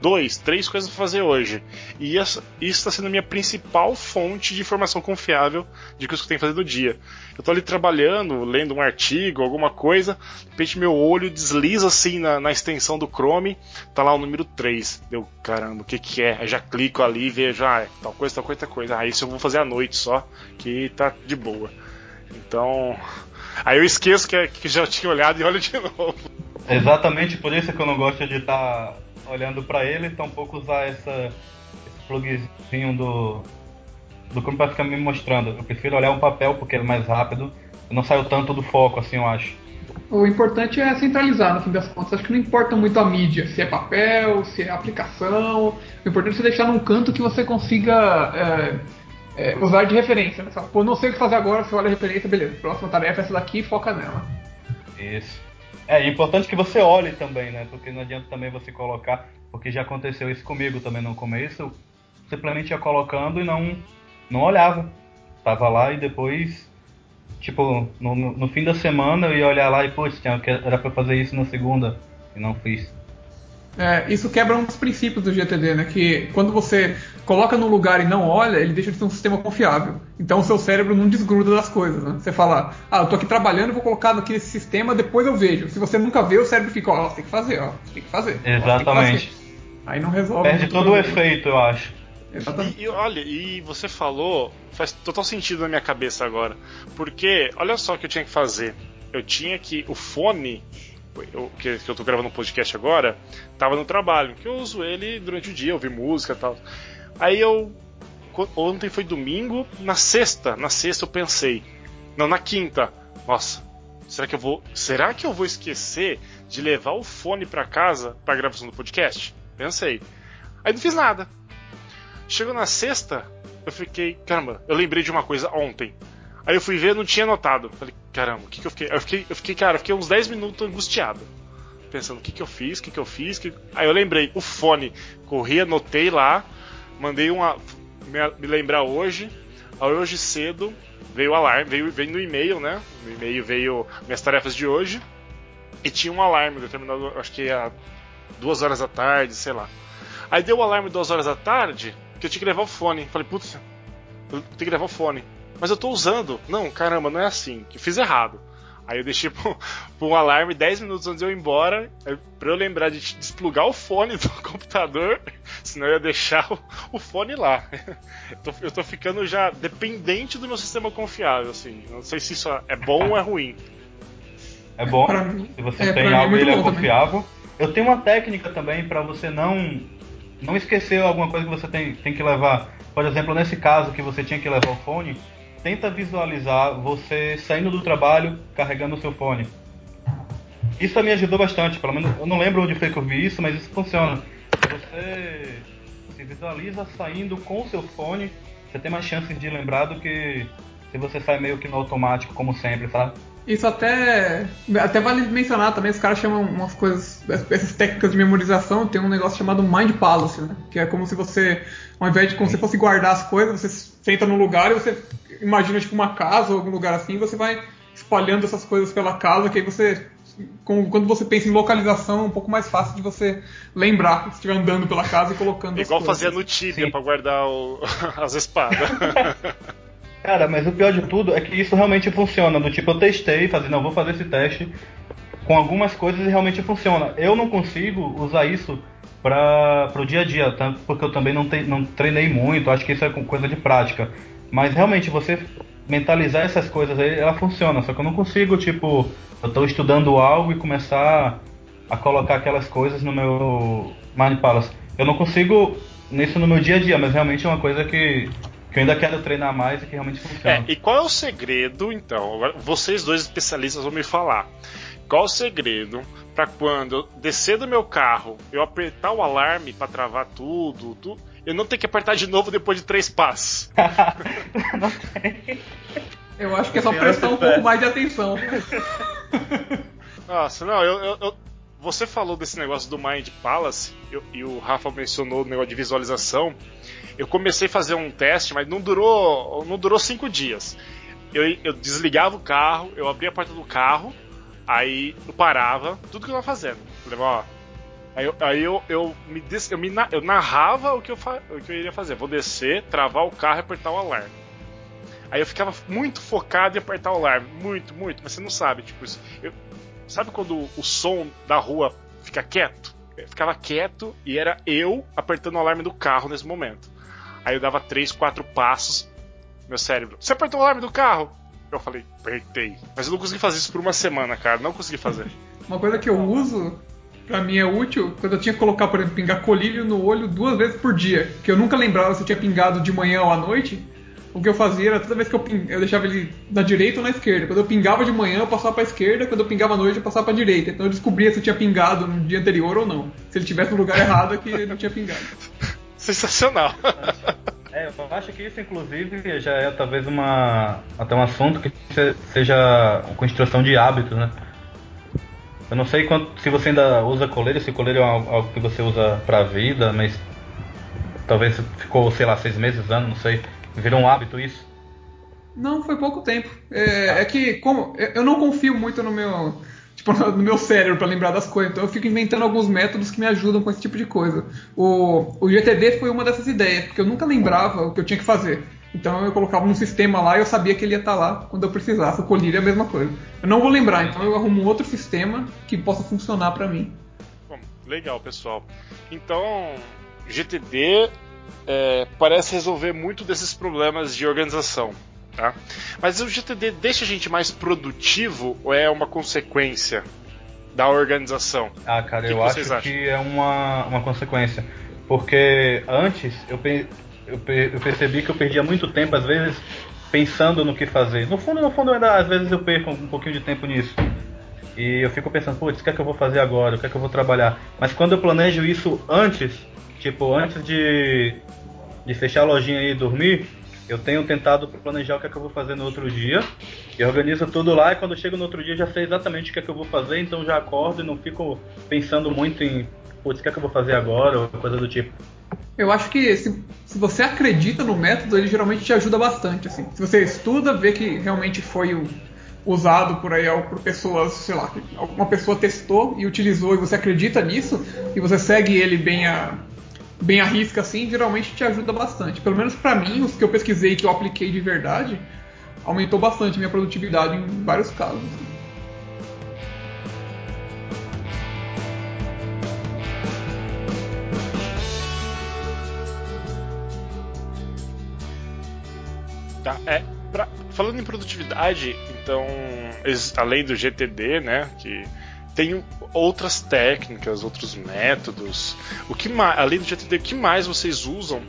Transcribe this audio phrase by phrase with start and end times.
[0.00, 1.62] dois, três coisas para fazer hoje.
[1.98, 5.66] E isso está sendo a minha principal fonte de informação confiável
[5.98, 6.98] de que eu tenho que fazer no dia.
[7.36, 12.18] Eu estou ali trabalhando, lendo um artigo, alguma coisa, de repente meu olho desliza assim
[12.18, 13.56] na, na extensão do Chrome,
[13.94, 15.02] tá lá o número 3.
[15.10, 16.38] Deu, caramba, o que que é?
[16.40, 18.98] Aí já clico ali e vejo, ah, é tal coisa, tal coisa, tal coisa.
[18.98, 20.26] Ah, isso eu vou fazer à noite só,
[20.58, 21.70] que tá de boa.
[22.34, 22.98] Então,
[23.64, 26.14] aí eu esqueço que, que já tinha olhado e olho de novo.
[26.68, 28.94] Exatamente por isso que eu não gosto de tá
[29.28, 31.32] olhando para ele, tampouco usar essa,
[31.86, 33.42] esse plugzinho do,
[34.32, 35.50] do Chrome para ficar me mostrando.
[35.50, 37.52] Eu prefiro olhar um papel porque é mais rápido,
[37.88, 39.56] eu não saio tanto do foco, assim eu acho.
[40.10, 42.14] O importante é centralizar, no fim das contas.
[42.14, 45.76] Acho que não importa muito a mídia, se é papel, se é aplicação.
[46.04, 48.32] O importante é você deixar num canto que você consiga
[49.36, 50.44] é, é, usar de referência.
[50.44, 50.50] Né?
[50.72, 52.54] Pô, não sei o que fazer agora, você olha a referência, beleza.
[52.60, 54.24] Próxima tarefa é essa daqui, foca nela.
[54.98, 55.45] Isso.
[55.88, 57.66] É, é importante que você olhe também, né?
[57.70, 61.72] Porque não adianta também você colocar, porque já aconteceu isso comigo também no começo,
[62.28, 63.76] simplesmente ia colocando e não,
[64.28, 64.90] não olhava.
[65.44, 66.68] Tava lá e depois,
[67.40, 70.20] tipo, no, no fim da semana eu ia olhar lá e, putz,
[70.64, 71.98] era pra fazer isso na segunda
[72.34, 72.92] e não fiz.
[73.78, 75.84] É, isso quebra um dos princípios do GTD, né?
[75.84, 79.36] Que quando você coloca num lugar e não olha, ele deixa de ser um sistema
[79.38, 80.00] confiável.
[80.18, 82.16] Então o seu cérebro não desgruda das coisas, né?
[82.18, 85.68] Você fala, ah, eu tô aqui trabalhando, vou colocar aqui nesse sistema, depois eu vejo.
[85.68, 88.08] Se você nunca vê, o cérebro fica, ó, oh, tem que fazer, ó, tem que
[88.08, 88.40] fazer.
[88.44, 89.26] Exatamente.
[89.26, 89.46] Que fazer.
[89.86, 90.48] Aí não resolve.
[90.48, 91.92] Perde todo o efeito, eu acho.
[92.32, 92.80] Exatamente.
[92.80, 96.56] E, e, olha, e você falou, faz total sentido na minha cabeça agora.
[96.96, 98.74] Porque, olha só o que eu tinha que fazer.
[99.12, 99.84] Eu tinha que.
[99.86, 100.62] O fone
[101.32, 103.16] eu, que, que eu tô gravando um podcast agora,
[103.58, 106.58] tava no trabalho, que eu uso ele durante o dia, ouvir música e tal.
[107.18, 107.72] Aí eu.
[108.54, 111.62] Ontem foi domingo, na sexta, na sexta eu pensei.
[112.16, 112.92] Não, na quinta.
[113.26, 113.62] Nossa,
[114.06, 114.62] será que eu vou.
[114.74, 116.18] Será que eu vou esquecer
[116.48, 119.34] de levar o fone para casa pra gravação do podcast?
[119.56, 120.02] Pensei.
[120.62, 121.28] Aí não fiz nada.
[122.28, 123.24] Chegou na sexta,
[123.64, 124.18] eu fiquei.
[124.26, 125.94] Caramba, eu lembrei de uma coisa ontem.
[126.46, 127.68] Aí eu fui ver, não tinha notado.
[127.70, 128.88] Falei, caramba, o que, que eu fiquei?
[128.88, 131.20] Eu fiquei, eu fiquei, cara, eu fiquei uns 10 minutos angustiado.
[131.90, 133.38] Pensando, o que, que eu fiz, o que, que eu fiz.
[133.38, 133.52] Que...
[133.74, 134.92] Aí eu lembrei, o fone.
[135.26, 136.44] Corri, anotei lá,
[137.00, 137.56] mandei uma.
[138.06, 139.28] Me, lembrar hoje.
[139.80, 140.72] Aí hoje cedo
[141.14, 142.80] veio o alarme, veio, veio no e-mail, né?
[143.04, 145.02] No e-mail veio minhas tarefas de hoje.
[145.82, 147.72] E tinha um alarme determinado, acho que a
[148.38, 149.68] duas horas da tarde, sei lá.
[150.30, 153.06] Aí deu o alarme duas horas da tarde, que eu tinha que levar o fone.
[153.06, 153.58] Falei, putz,
[154.32, 155.24] eu tenho que levar o fone.
[155.60, 156.40] Mas eu tô usando.
[156.48, 157.64] Não, caramba, não é assim.
[157.68, 158.40] Que fiz errado.
[158.86, 159.56] Aí eu deixei pro,
[159.98, 161.90] pro um alarme 10 minutos antes de eu ir embora,
[162.38, 165.20] pra eu lembrar de desplugar o fone do computador,
[165.64, 166.58] senão eu ia deixar o,
[166.92, 167.64] o fone lá.
[168.30, 171.84] Eu tô, eu tô, ficando já dependente do meu sistema confiável, assim.
[171.90, 173.56] Não sei se isso é bom ou é ruim.
[174.78, 175.06] É bom,
[175.54, 177.22] se você é, tem algo ele é confiável.
[177.22, 177.36] Também.
[177.58, 179.80] Eu tenho uma técnica também para você não
[180.42, 182.68] não esquecer alguma coisa que você tem, tem que levar.
[182.94, 185.16] Por exemplo, nesse caso que você tinha que levar o fone,
[185.66, 189.48] tenta visualizar você saindo do trabalho carregando o seu fone.
[190.80, 193.42] Isso me ajudou bastante, pelo menos eu não lembro onde foi que eu vi isso,
[193.42, 194.22] mas isso funciona.
[194.70, 195.58] Você
[196.14, 198.30] se visualiza saindo com o seu fone,
[198.70, 200.46] você tem mais chances de lembrar do que
[200.92, 203.18] se você sai meio que no automático, como sempre, sabe?
[203.46, 204.46] Isso até,
[204.80, 209.08] até vale mencionar também, os caras chamam umas coisas, essas técnicas de memorização, tem um
[209.08, 210.56] negócio chamado Mind Palace, né?
[210.68, 211.62] Que é como se você,
[212.00, 213.68] ao invés de como se fosse guardar as coisas, você
[214.02, 214.98] senta num lugar e você
[215.40, 217.62] imagina tipo uma casa ou algum lugar assim, você vai
[217.94, 220.06] espalhando essas coisas pela casa, que aí você
[220.64, 223.42] com, quando você pensa em localização, é um pouco mais fácil de você
[223.74, 227.80] lembrar se estiver andando pela casa e colocando Igual fazia no Tibia para guardar o,
[228.18, 228.90] as espadas.
[230.26, 232.58] Cara, mas o pior de tudo é que isso realmente funciona.
[232.58, 234.68] Do tipo, eu testei, falei, não, vou fazer esse teste
[235.44, 237.14] com algumas coisas e realmente funciona.
[237.16, 238.76] Eu não consigo usar isso
[239.22, 242.84] para o dia a dia, tanto porque eu também não, te, não treinei muito, acho
[242.84, 244.10] que isso é coisa de prática.
[244.50, 245.38] Mas realmente você
[245.88, 249.08] mentalizar essas coisas aí, ela funciona, só que eu não consigo, tipo,
[249.40, 251.38] eu estou estudando algo e começar
[251.88, 254.72] a colocar aquelas coisas no meu Mind Palace.
[254.98, 255.76] Eu não consigo
[256.10, 258.28] nisso no meu dia a dia, mas realmente é uma coisa que
[258.76, 260.50] que eu ainda quero treinar mais e que realmente funciona.
[260.50, 262.40] É, e qual é o segredo, então?
[262.58, 264.46] Vocês dois especialistas vão me falar.
[265.08, 266.02] Qual o segredo
[266.34, 271.18] para quando eu descer do meu carro, eu apertar o alarme para travar tudo, tudo,
[271.46, 273.70] eu não ter que apertar de novo depois de três passos?
[274.78, 275.58] não tem.
[276.38, 278.36] Eu acho que é só prestar um pouco mais de atenção.
[280.28, 281.34] Nossa, não, eu, eu, eu,
[281.80, 285.74] você falou desse negócio do Mind Palace eu, e o Rafa mencionou o negócio de
[285.74, 286.54] visualização.
[287.18, 290.76] Eu comecei a fazer um teste, mas não durou, não durou cinco dias.
[291.32, 294.14] Eu, eu desligava o carro, eu abria a porta do carro,
[294.66, 296.78] aí eu parava, tudo que eu tava fazendo.
[297.04, 297.42] Falei, ó,
[298.16, 301.18] Aí, eu, aí eu, eu, me, eu, me, eu narrava o que eu,
[301.50, 302.14] o que eu iria fazer.
[302.14, 304.30] Vou descer, travar o carro e apertar o alarme.
[305.30, 307.46] Aí eu ficava muito focado em apertar o alarme.
[307.62, 308.22] Muito, muito.
[308.22, 309.04] Mas você não sabe, tipo,
[309.42, 309.52] eu,
[310.08, 312.96] sabe quando o som da rua fica quieto?
[313.18, 316.90] Eu ficava quieto e era eu apertando o alarme do carro nesse momento.
[317.46, 319.08] Aí eu dava três, quatro passos.
[319.68, 321.30] Meu cérebro, você apertou o alarme do carro?
[321.70, 322.76] Eu falei, apertei.
[322.96, 324.58] Mas eu não consegui fazer isso por uma semana, cara.
[324.60, 325.26] Não consegui fazer.
[325.68, 326.76] uma coisa que eu uso,
[327.24, 330.26] pra mim é útil, quando eu tinha que colocar, por exemplo, pingar colírio no olho
[330.26, 331.30] duas vezes por dia.
[331.44, 333.80] Que eu nunca lembrava se eu tinha pingado de manhã ou à noite.
[334.34, 335.66] O que eu fazia era toda vez que eu, ping...
[335.68, 337.46] eu deixava ele na direita ou na esquerda.
[337.46, 339.24] Quando eu pingava de manhã, eu passava pra esquerda.
[339.24, 340.70] Quando eu pingava à noite, eu passava pra direita.
[340.70, 343.12] Então eu descobria se eu tinha pingado no dia anterior ou não.
[343.30, 345.20] Se ele tivesse no lugar errado, é que ele não tinha pingado.
[346.06, 346.72] Sensacional.
[347.72, 351.72] É, eu acho que isso, inclusive, já é talvez uma até um assunto que
[352.32, 354.30] seja construção de hábitos, né?
[355.68, 358.82] Eu não sei quanto, se você ainda usa coleira, se coleira é algo que você
[358.82, 360.16] usa pra vida, mas
[361.26, 363.42] talvez ficou, sei lá, seis meses, anos, não sei.
[363.74, 364.64] Virou um hábito isso?
[365.56, 366.48] Não, foi pouco tempo.
[366.70, 369.60] É, é que como eu não confio muito no meu
[370.14, 371.72] tipo, no meu cérebro para lembrar das coisas.
[371.72, 374.44] Então eu fico inventando alguns métodos que me ajudam com esse tipo de coisa.
[374.76, 378.18] O, o GTD foi uma dessas ideias, porque eu nunca lembrava o que eu tinha
[378.18, 378.62] que fazer.
[378.94, 381.46] Então eu colocava um sistema lá e eu sabia que ele ia estar tá lá
[381.50, 382.20] quando eu precisasse.
[382.20, 383.12] O colírio é a mesma coisa.
[383.42, 386.92] Eu não vou lembrar, então eu arrumo um outro sistema que possa funcionar para mim.
[387.86, 388.64] Legal, pessoal.
[389.12, 389.74] Então,
[390.28, 391.08] GTD
[391.66, 394.92] é, parece resolver muito desses problemas de organização.
[395.36, 395.54] Tá?
[396.00, 400.02] Mas o GTD deixa a gente mais produtivo ou é uma consequência
[400.74, 401.70] da organização?
[401.86, 402.80] Ah, cara, que eu que acho acham?
[402.80, 404.64] que é uma, uma consequência.
[405.06, 406.58] Porque antes eu,
[407.26, 409.56] eu, eu, percebi que eu perdia muito tempo, às vezes,
[410.10, 411.28] pensando no que fazer.
[411.28, 413.94] No fundo, no fundo, ainda, às vezes eu perco um pouquinho de tempo nisso.
[414.76, 416.76] E eu fico pensando, putz, o que é que eu vou fazer agora?
[416.76, 417.58] O que é que eu vou trabalhar?
[417.78, 419.52] Mas quando eu planejo isso antes,
[420.00, 421.34] tipo, antes de,
[422.04, 423.46] de fechar a lojinha e dormir,
[423.88, 426.42] eu tenho tentado planejar o que é que eu vou fazer no outro dia.
[426.98, 429.58] E organizo tudo lá e quando chego no outro dia já sei exatamente o que
[429.58, 432.88] é que eu vou fazer, então já acordo e não fico pensando muito em
[433.22, 435.12] putz, o que é que eu vou fazer agora ou coisa do tipo.
[435.76, 439.68] Eu acho que se, se você acredita no método, ele geralmente te ajuda bastante.
[439.68, 439.86] Assim.
[439.94, 442.08] Se você estuda, vê que realmente foi o,
[442.64, 447.40] usado por aí por pessoas, sei lá, alguma pessoa testou e utilizou e você acredita
[447.42, 449.54] nisso e você segue ele bem a,
[450.22, 452.40] bem à risca assim, geralmente te ajuda bastante.
[452.40, 455.20] Pelo menos para mim, os que eu pesquisei que eu apliquei de verdade,
[455.84, 458.20] aumentou bastante minha produtividade em vários casos.
[469.62, 472.46] Tá, é, pra, falando em produtividade, então,
[473.36, 475.02] além do GTD, né, que
[475.56, 478.76] tem outras técnicas, outros métodos.
[479.08, 481.40] O que mais, além do GTD, o que mais vocês usam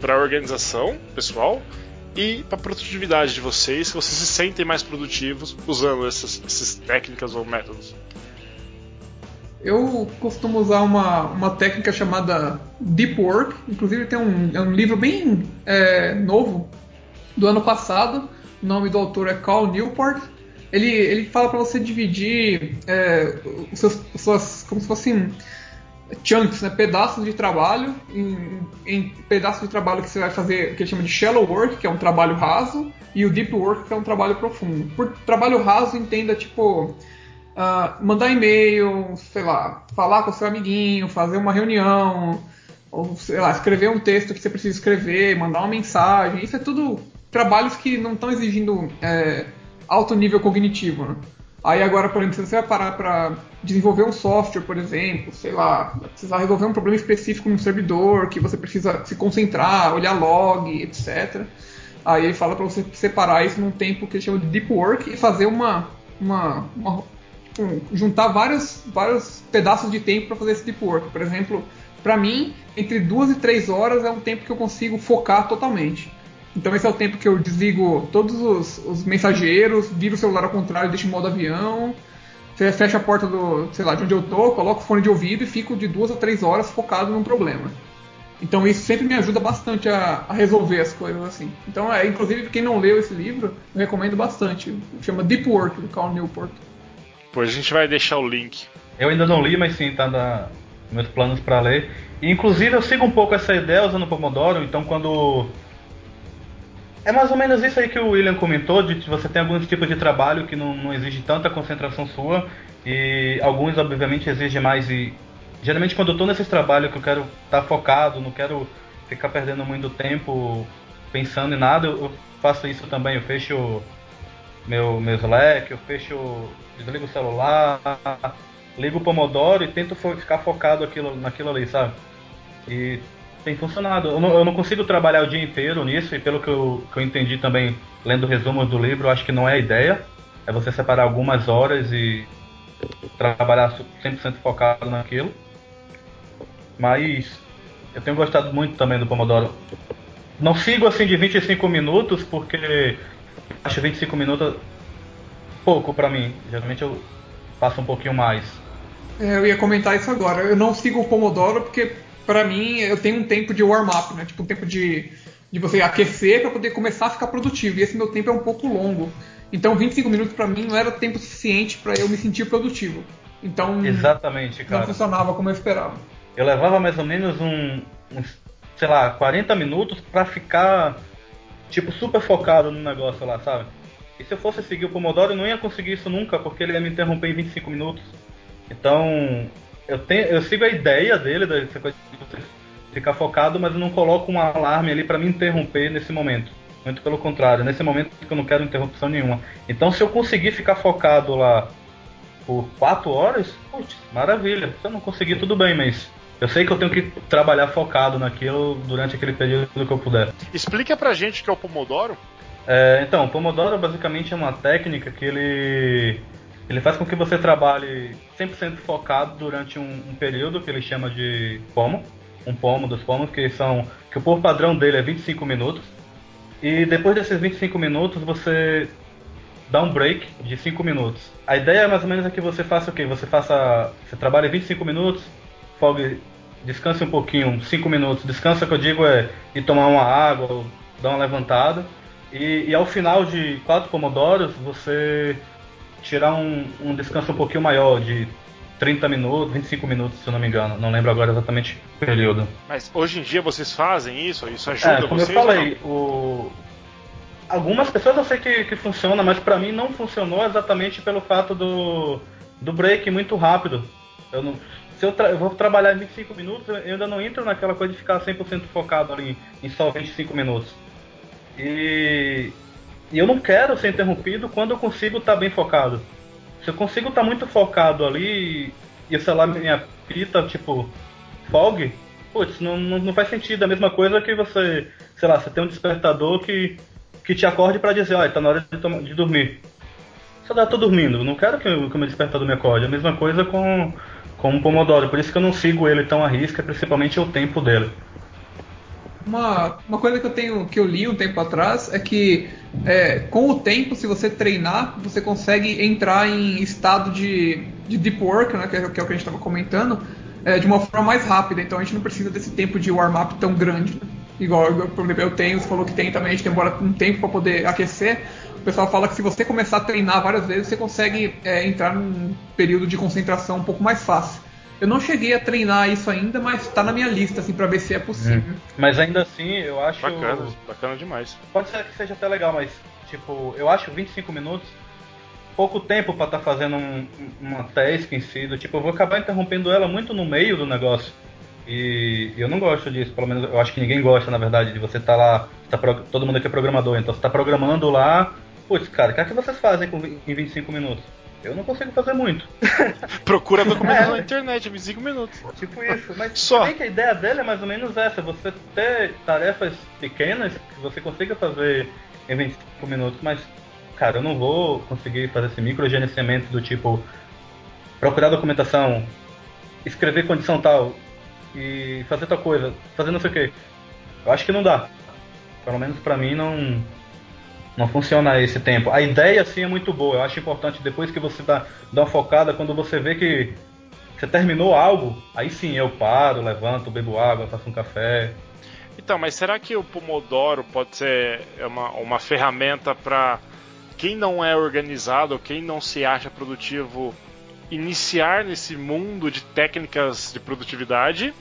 [0.00, 1.60] para organização pessoal
[2.14, 7.34] e para produtividade de vocês, que vocês se sentem mais produtivos usando essas, essas técnicas
[7.34, 7.94] ou métodos?
[9.60, 14.96] Eu costumo usar uma, uma técnica chamada Deep Work, inclusive tem um, é um livro
[14.96, 16.68] bem é, novo
[17.36, 18.28] do ano passado.
[18.62, 20.22] O nome do autor é Carl Newport
[20.72, 23.38] ele, ele fala para você dividir é,
[23.72, 25.32] os seus, suas, como se fossem
[26.22, 30.82] chunks, né, pedaços de trabalho, em, em, pedaços de trabalho que você vai fazer, que
[30.82, 33.92] ele chama de shallow work, que é um trabalho raso, e o deep work, que
[33.92, 34.90] é um trabalho profundo.
[34.94, 36.94] Por trabalho raso, entenda tipo
[37.56, 42.40] uh, mandar e-mail, sei lá, falar com seu amiguinho, fazer uma reunião,
[42.90, 46.44] ou sei lá, escrever um texto que você precisa escrever, mandar uma mensagem.
[46.44, 47.00] Isso é tudo
[47.30, 49.46] trabalhos que não estão exigindo é,
[49.88, 51.04] alto nível cognitivo.
[51.04, 51.16] Né?
[51.62, 55.50] Aí agora, por exemplo, se você vai parar para desenvolver um software, por exemplo, sei
[55.52, 60.70] lá, precisar resolver um problema específico no servidor, que você precisa se concentrar, olhar log,
[60.82, 61.44] etc.
[62.04, 65.10] Aí ele fala para você separar isso num tempo que ele chama de deep work
[65.12, 67.02] e fazer uma, uma, uma
[67.52, 71.10] tipo, juntar vários, vários pedaços de tempo para fazer esse deep work.
[71.10, 71.64] Por exemplo,
[72.00, 76.12] para mim, entre duas e três horas é um tempo que eu consigo focar totalmente.
[76.56, 80.44] Então esse é o tempo que eu desligo todos os, os mensageiros, viro o celular
[80.44, 81.94] ao contrário, deixo em modo avião,
[82.56, 85.44] fecho a porta do, sei lá, de onde eu tô, coloco o fone de ouvido
[85.44, 87.70] e fico de duas a três horas focado num problema.
[88.40, 91.50] Então isso sempre me ajuda bastante a, a, resolver as coisas assim.
[91.66, 94.76] Então, é, inclusive, quem não leu esse livro, eu recomendo bastante.
[95.02, 96.50] Chama Deep Work, do Carl Newport.
[97.32, 98.66] Pois a gente vai deixar o link.
[98.98, 100.48] Eu ainda não li, mas sim, tá nos
[100.92, 101.90] meus planos para ler.
[102.20, 105.46] E, inclusive, eu sigo um pouco essa ideia usando o Pomodoro, então quando
[107.06, 109.64] é mais ou menos isso aí que o William comentou, de que você tem alguns
[109.68, 112.48] tipos de trabalho que não, não exige tanta concentração sua,
[112.84, 115.14] e alguns obviamente exigem mais e
[115.62, 118.68] geralmente quando eu estou nesses trabalhos que eu quero estar tá focado, não quero
[119.08, 120.66] ficar perdendo muito tempo
[121.12, 122.10] pensando em nada, eu
[122.42, 123.80] faço isso também, eu fecho
[124.66, 127.80] meu, meu Slack, eu fecho, desligo o celular,
[128.76, 131.92] ligo o Pomodoro e tento ficar focado aquilo, naquilo ali, sabe?
[132.66, 132.98] E
[133.46, 134.08] tem funcionado.
[134.08, 136.98] Eu não, eu não, consigo trabalhar o dia inteiro nisso, e pelo que eu, que
[136.98, 140.04] eu entendi também, lendo resumos do livro, acho que não é a ideia.
[140.44, 142.26] É você separar algumas horas e
[143.16, 145.32] trabalhar 100% focado naquilo.
[146.76, 147.38] Mas
[147.94, 149.54] eu tenho gostado muito também do Pomodoro.
[150.40, 152.98] Não sigo assim de 25 minutos, porque
[153.62, 154.56] acho 25 minutos
[155.64, 156.34] pouco para mim.
[156.50, 157.00] Geralmente eu
[157.60, 158.44] passo um pouquinho mais.
[159.20, 160.42] É, eu ia comentar isso agora.
[160.42, 161.94] Eu não sigo o Pomodoro porque
[162.26, 164.24] para mim, eu tenho um tempo de warm-up, né?
[164.24, 165.12] Tipo, um tempo de,
[165.50, 167.78] de você aquecer para poder começar a ficar produtivo.
[167.78, 169.10] E esse meu tempo é um pouco longo.
[169.52, 173.04] Então, 25 minutos para mim não era tempo suficiente para eu me sentir produtivo.
[173.42, 174.80] Então, Exatamente, cara.
[174.80, 175.94] não funcionava como eu esperava.
[176.36, 177.80] Eu levava mais ou menos um,
[178.12, 178.36] uns,
[178.76, 180.98] sei lá, 40 minutos para ficar,
[181.70, 183.66] tipo, super focado no negócio lá, sabe?
[184.18, 186.72] E se eu fosse seguir o Pomodoro, eu não ia conseguir isso nunca, porque ele
[186.72, 188.02] ia me interromper em 25 minutos.
[188.70, 189.48] Então,
[189.88, 192.42] eu, tenho, eu sigo a ideia dele, dessa coisa de você
[192.92, 196.50] ficar focado, mas eu não coloco um alarme ali para me interromper nesse momento.
[196.84, 199.40] Muito pelo contrário, nesse momento eu não quero interrupção nenhuma.
[199.68, 201.68] Então se eu conseguir ficar focado lá
[202.46, 204.72] por 4 horas, putz, maravilha.
[204.80, 206.08] Se eu não conseguir, tudo bem, mas
[206.40, 210.32] eu sei que eu tenho que trabalhar focado naquilo durante aquele período que eu puder.
[210.54, 212.16] Explica pra gente o que é o Pomodoro.
[212.66, 216.20] É, então, o Pomodoro basicamente é uma técnica que ele
[216.68, 221.08] ele faz com que você trabalhe 100% focado durante um, um, período que ele chama
[221.08, 222.02] de pomo,
[222.46, 225.82] um pomo dos pomos, que são que o por padrão dele é 25 minutos.
[226.62, 228.88] E depois desses 25 minutos você
[229.70, 231.30] dá um break de 5 minutos.
[231.46, 233.04] A ideia mais ou menos é que você faça o quê?
[233.04, 235.22] Você faça, você trabalha 25 minutos,
[235.78, 236.20] folgue,
[236.64, 238.24] descanse um pouquinho, 5 minutos.
[238.24, 240.64] Descansa que eu digo é ir tomar uma água,
[241.00, 241.84] dar uma levantada.
[242.32, 245.36] E, e ao final de quatro pomodoros, você
[246.02, 248.28] tirar um, um descanso um pouquinho maior, de
[248.78, 250.78] 30 minutos, 25 minutos, se eu não me engano.
[250.78, 252.46] Não lembro agora exatamente o período.
[252.68, 254.48] Mas hoje em dia vocês fazem isso?
[254.48, 255.28] Isso ajuda é, como vocês?
[255.28, 256.50] eu falei, o...
[257.48, 261.54] algumas pessoas eu sei que, que funciona, mas para mim não funcionou exatamente pelo fato
[261.54, 262.20] do,
[262.60, 263.82] do break muito rápido.
[264.32, 264.54] Eu não,
[264.98, 268.20] se eu, eu, vou trabalhar 25 minutos, eu ainda não entro naquela coisa de ficar
[268.20, 270.74] 100% focado ali em só 25 minutos.
[271.58, 272.52] E
[273.12, 276.00] e eu não quero ser interrompido quando eu consigo estar tá bem focado.
[276.62, 278.72] Se eu consigo estar tá muito focado ali
[279.08, 280.88] e, sei lá, minha pita, tipo,
[281.50, 281.92] fog,
[282.32, 283.62] putz, não, não, não, faz sentido.
[283.62, 286.76] A mesma coisa que você, sei lá, você tem um despertador que,
[287.24, 289.60] que te acorde para dizer, olha, tá na hora de, de dormir.
[290.44, 292.86] Só dá, tô dormindo, não quero que, o meu despertador me acorde.
[292.86, 293.92] A mesma coisa com,
[294.38, 297.26] com o Pomodoro, por isso que eu não sigo ele tão à risca, principalmente o
[297.26, 297.90] tempo dele.
[299.26, 302.48] Uma, uma coisa que eu tenho que eu li um tempo atrás é que
[302.84, 308.22] é, com o tempo, se você treinar, você consegue entrar em estado de, de deep
[308.22, 310.00] work, né, que, é, que é o que a gente estava comentando,
[310.44, 311.60] é, de uma forma mais rápida.
[311.60, 313.94] Então a gente não precisa desse tempo de warm-up tão grande.
[313.94, 314.08] Né?
[314.38, 317.20] Igual, por exemplo, eu tenho, você falou que tem também, a gente demora um tempo
[317.20, 318.22] para poder aquecer.
[318.56, 321.94] O pessoal fala que se você começar a treinar várias vezes, você consegue é, entrar
[321.94, 324.45] num período de concentração um pouco mais fácil.
[324.80, 327.80] Eu não cheguei a treinar isso ainda, mas tá na minha lista, assim, pra ver
[327.80, 328.42] se é possível.
[328.54, 328.56] Hum.
[328.76, 330.02] Mas ainda assim, eu acho.
[330.02, 331.36] Bacana, bacana demais.
[331.52, 332.70] Pode ser que seja até legal, mas,
[333.08, 334.68] tipo, eu acho 25 minutos
[335.56, 337.06] pouco tempo para estar tá fazendo um,
[337.40, 340.66] uma task em si, do tipo, eu vou acabar interrompendo ela muito no meio do
[340.66, 341.12] negócio.
[341.66, 344.78] E eu não gosto disso, pelo menos eu acho que ninguém gosta, na verdade, de
[344.78, 348.34] você estar tá lá, tá todo mundo aqui é programador, então você está programando lá,
[348.68, 351.02] putz, cara, o que é que vocês fazem com, em 25 minutos?
[351.44, 352.46] Eu não consigo fazer muito.
[353.24, 355.40] Procura documentação é, na internet, 25 minutos.
[355.58, 356.72] Tipo isso, mas Só.
[356.72, 361.00] que a ideia dele é mais ou menos essa, você ter tarefas pequenas que você
[361.00, 361.88] consiga fazer
[362.28, 363.40] em 25 minutos, mas
[363.96, 367.02] cara, eu não vou conseguir fazer esse microgerenciamento do tipo
[367.98, 369.06] procurar documentação,
[369.84, 370.94] escrever condição tal
[371.54, 373.52] e fazer tal coisa, fazer não sei o que.
[374.24, 374.88] Eu acho que não dá.
[375.64, 376.82] Pelo menos para mim não
[377.76, 378.90] não funciona esse tempo.
[378.90, 380.16] A ideia sim é muito boa.
[380.16, 383.54] Eu acho importante depois que você dá, dá uma focada, quando você vê que
[384.18, 388.32] você terminou algo, aí sim eu paro, levanto, bebo água, faço um café.
[388.98, 393.38] Então, mas será que o Pomodoro pode ser uma, uma ferramenta para
[393.98, 397.14] quem não é organizado, quem não se acha produtivo,
[397.70, 401.34] iniciar nesse mundo de técnicas de produtividade,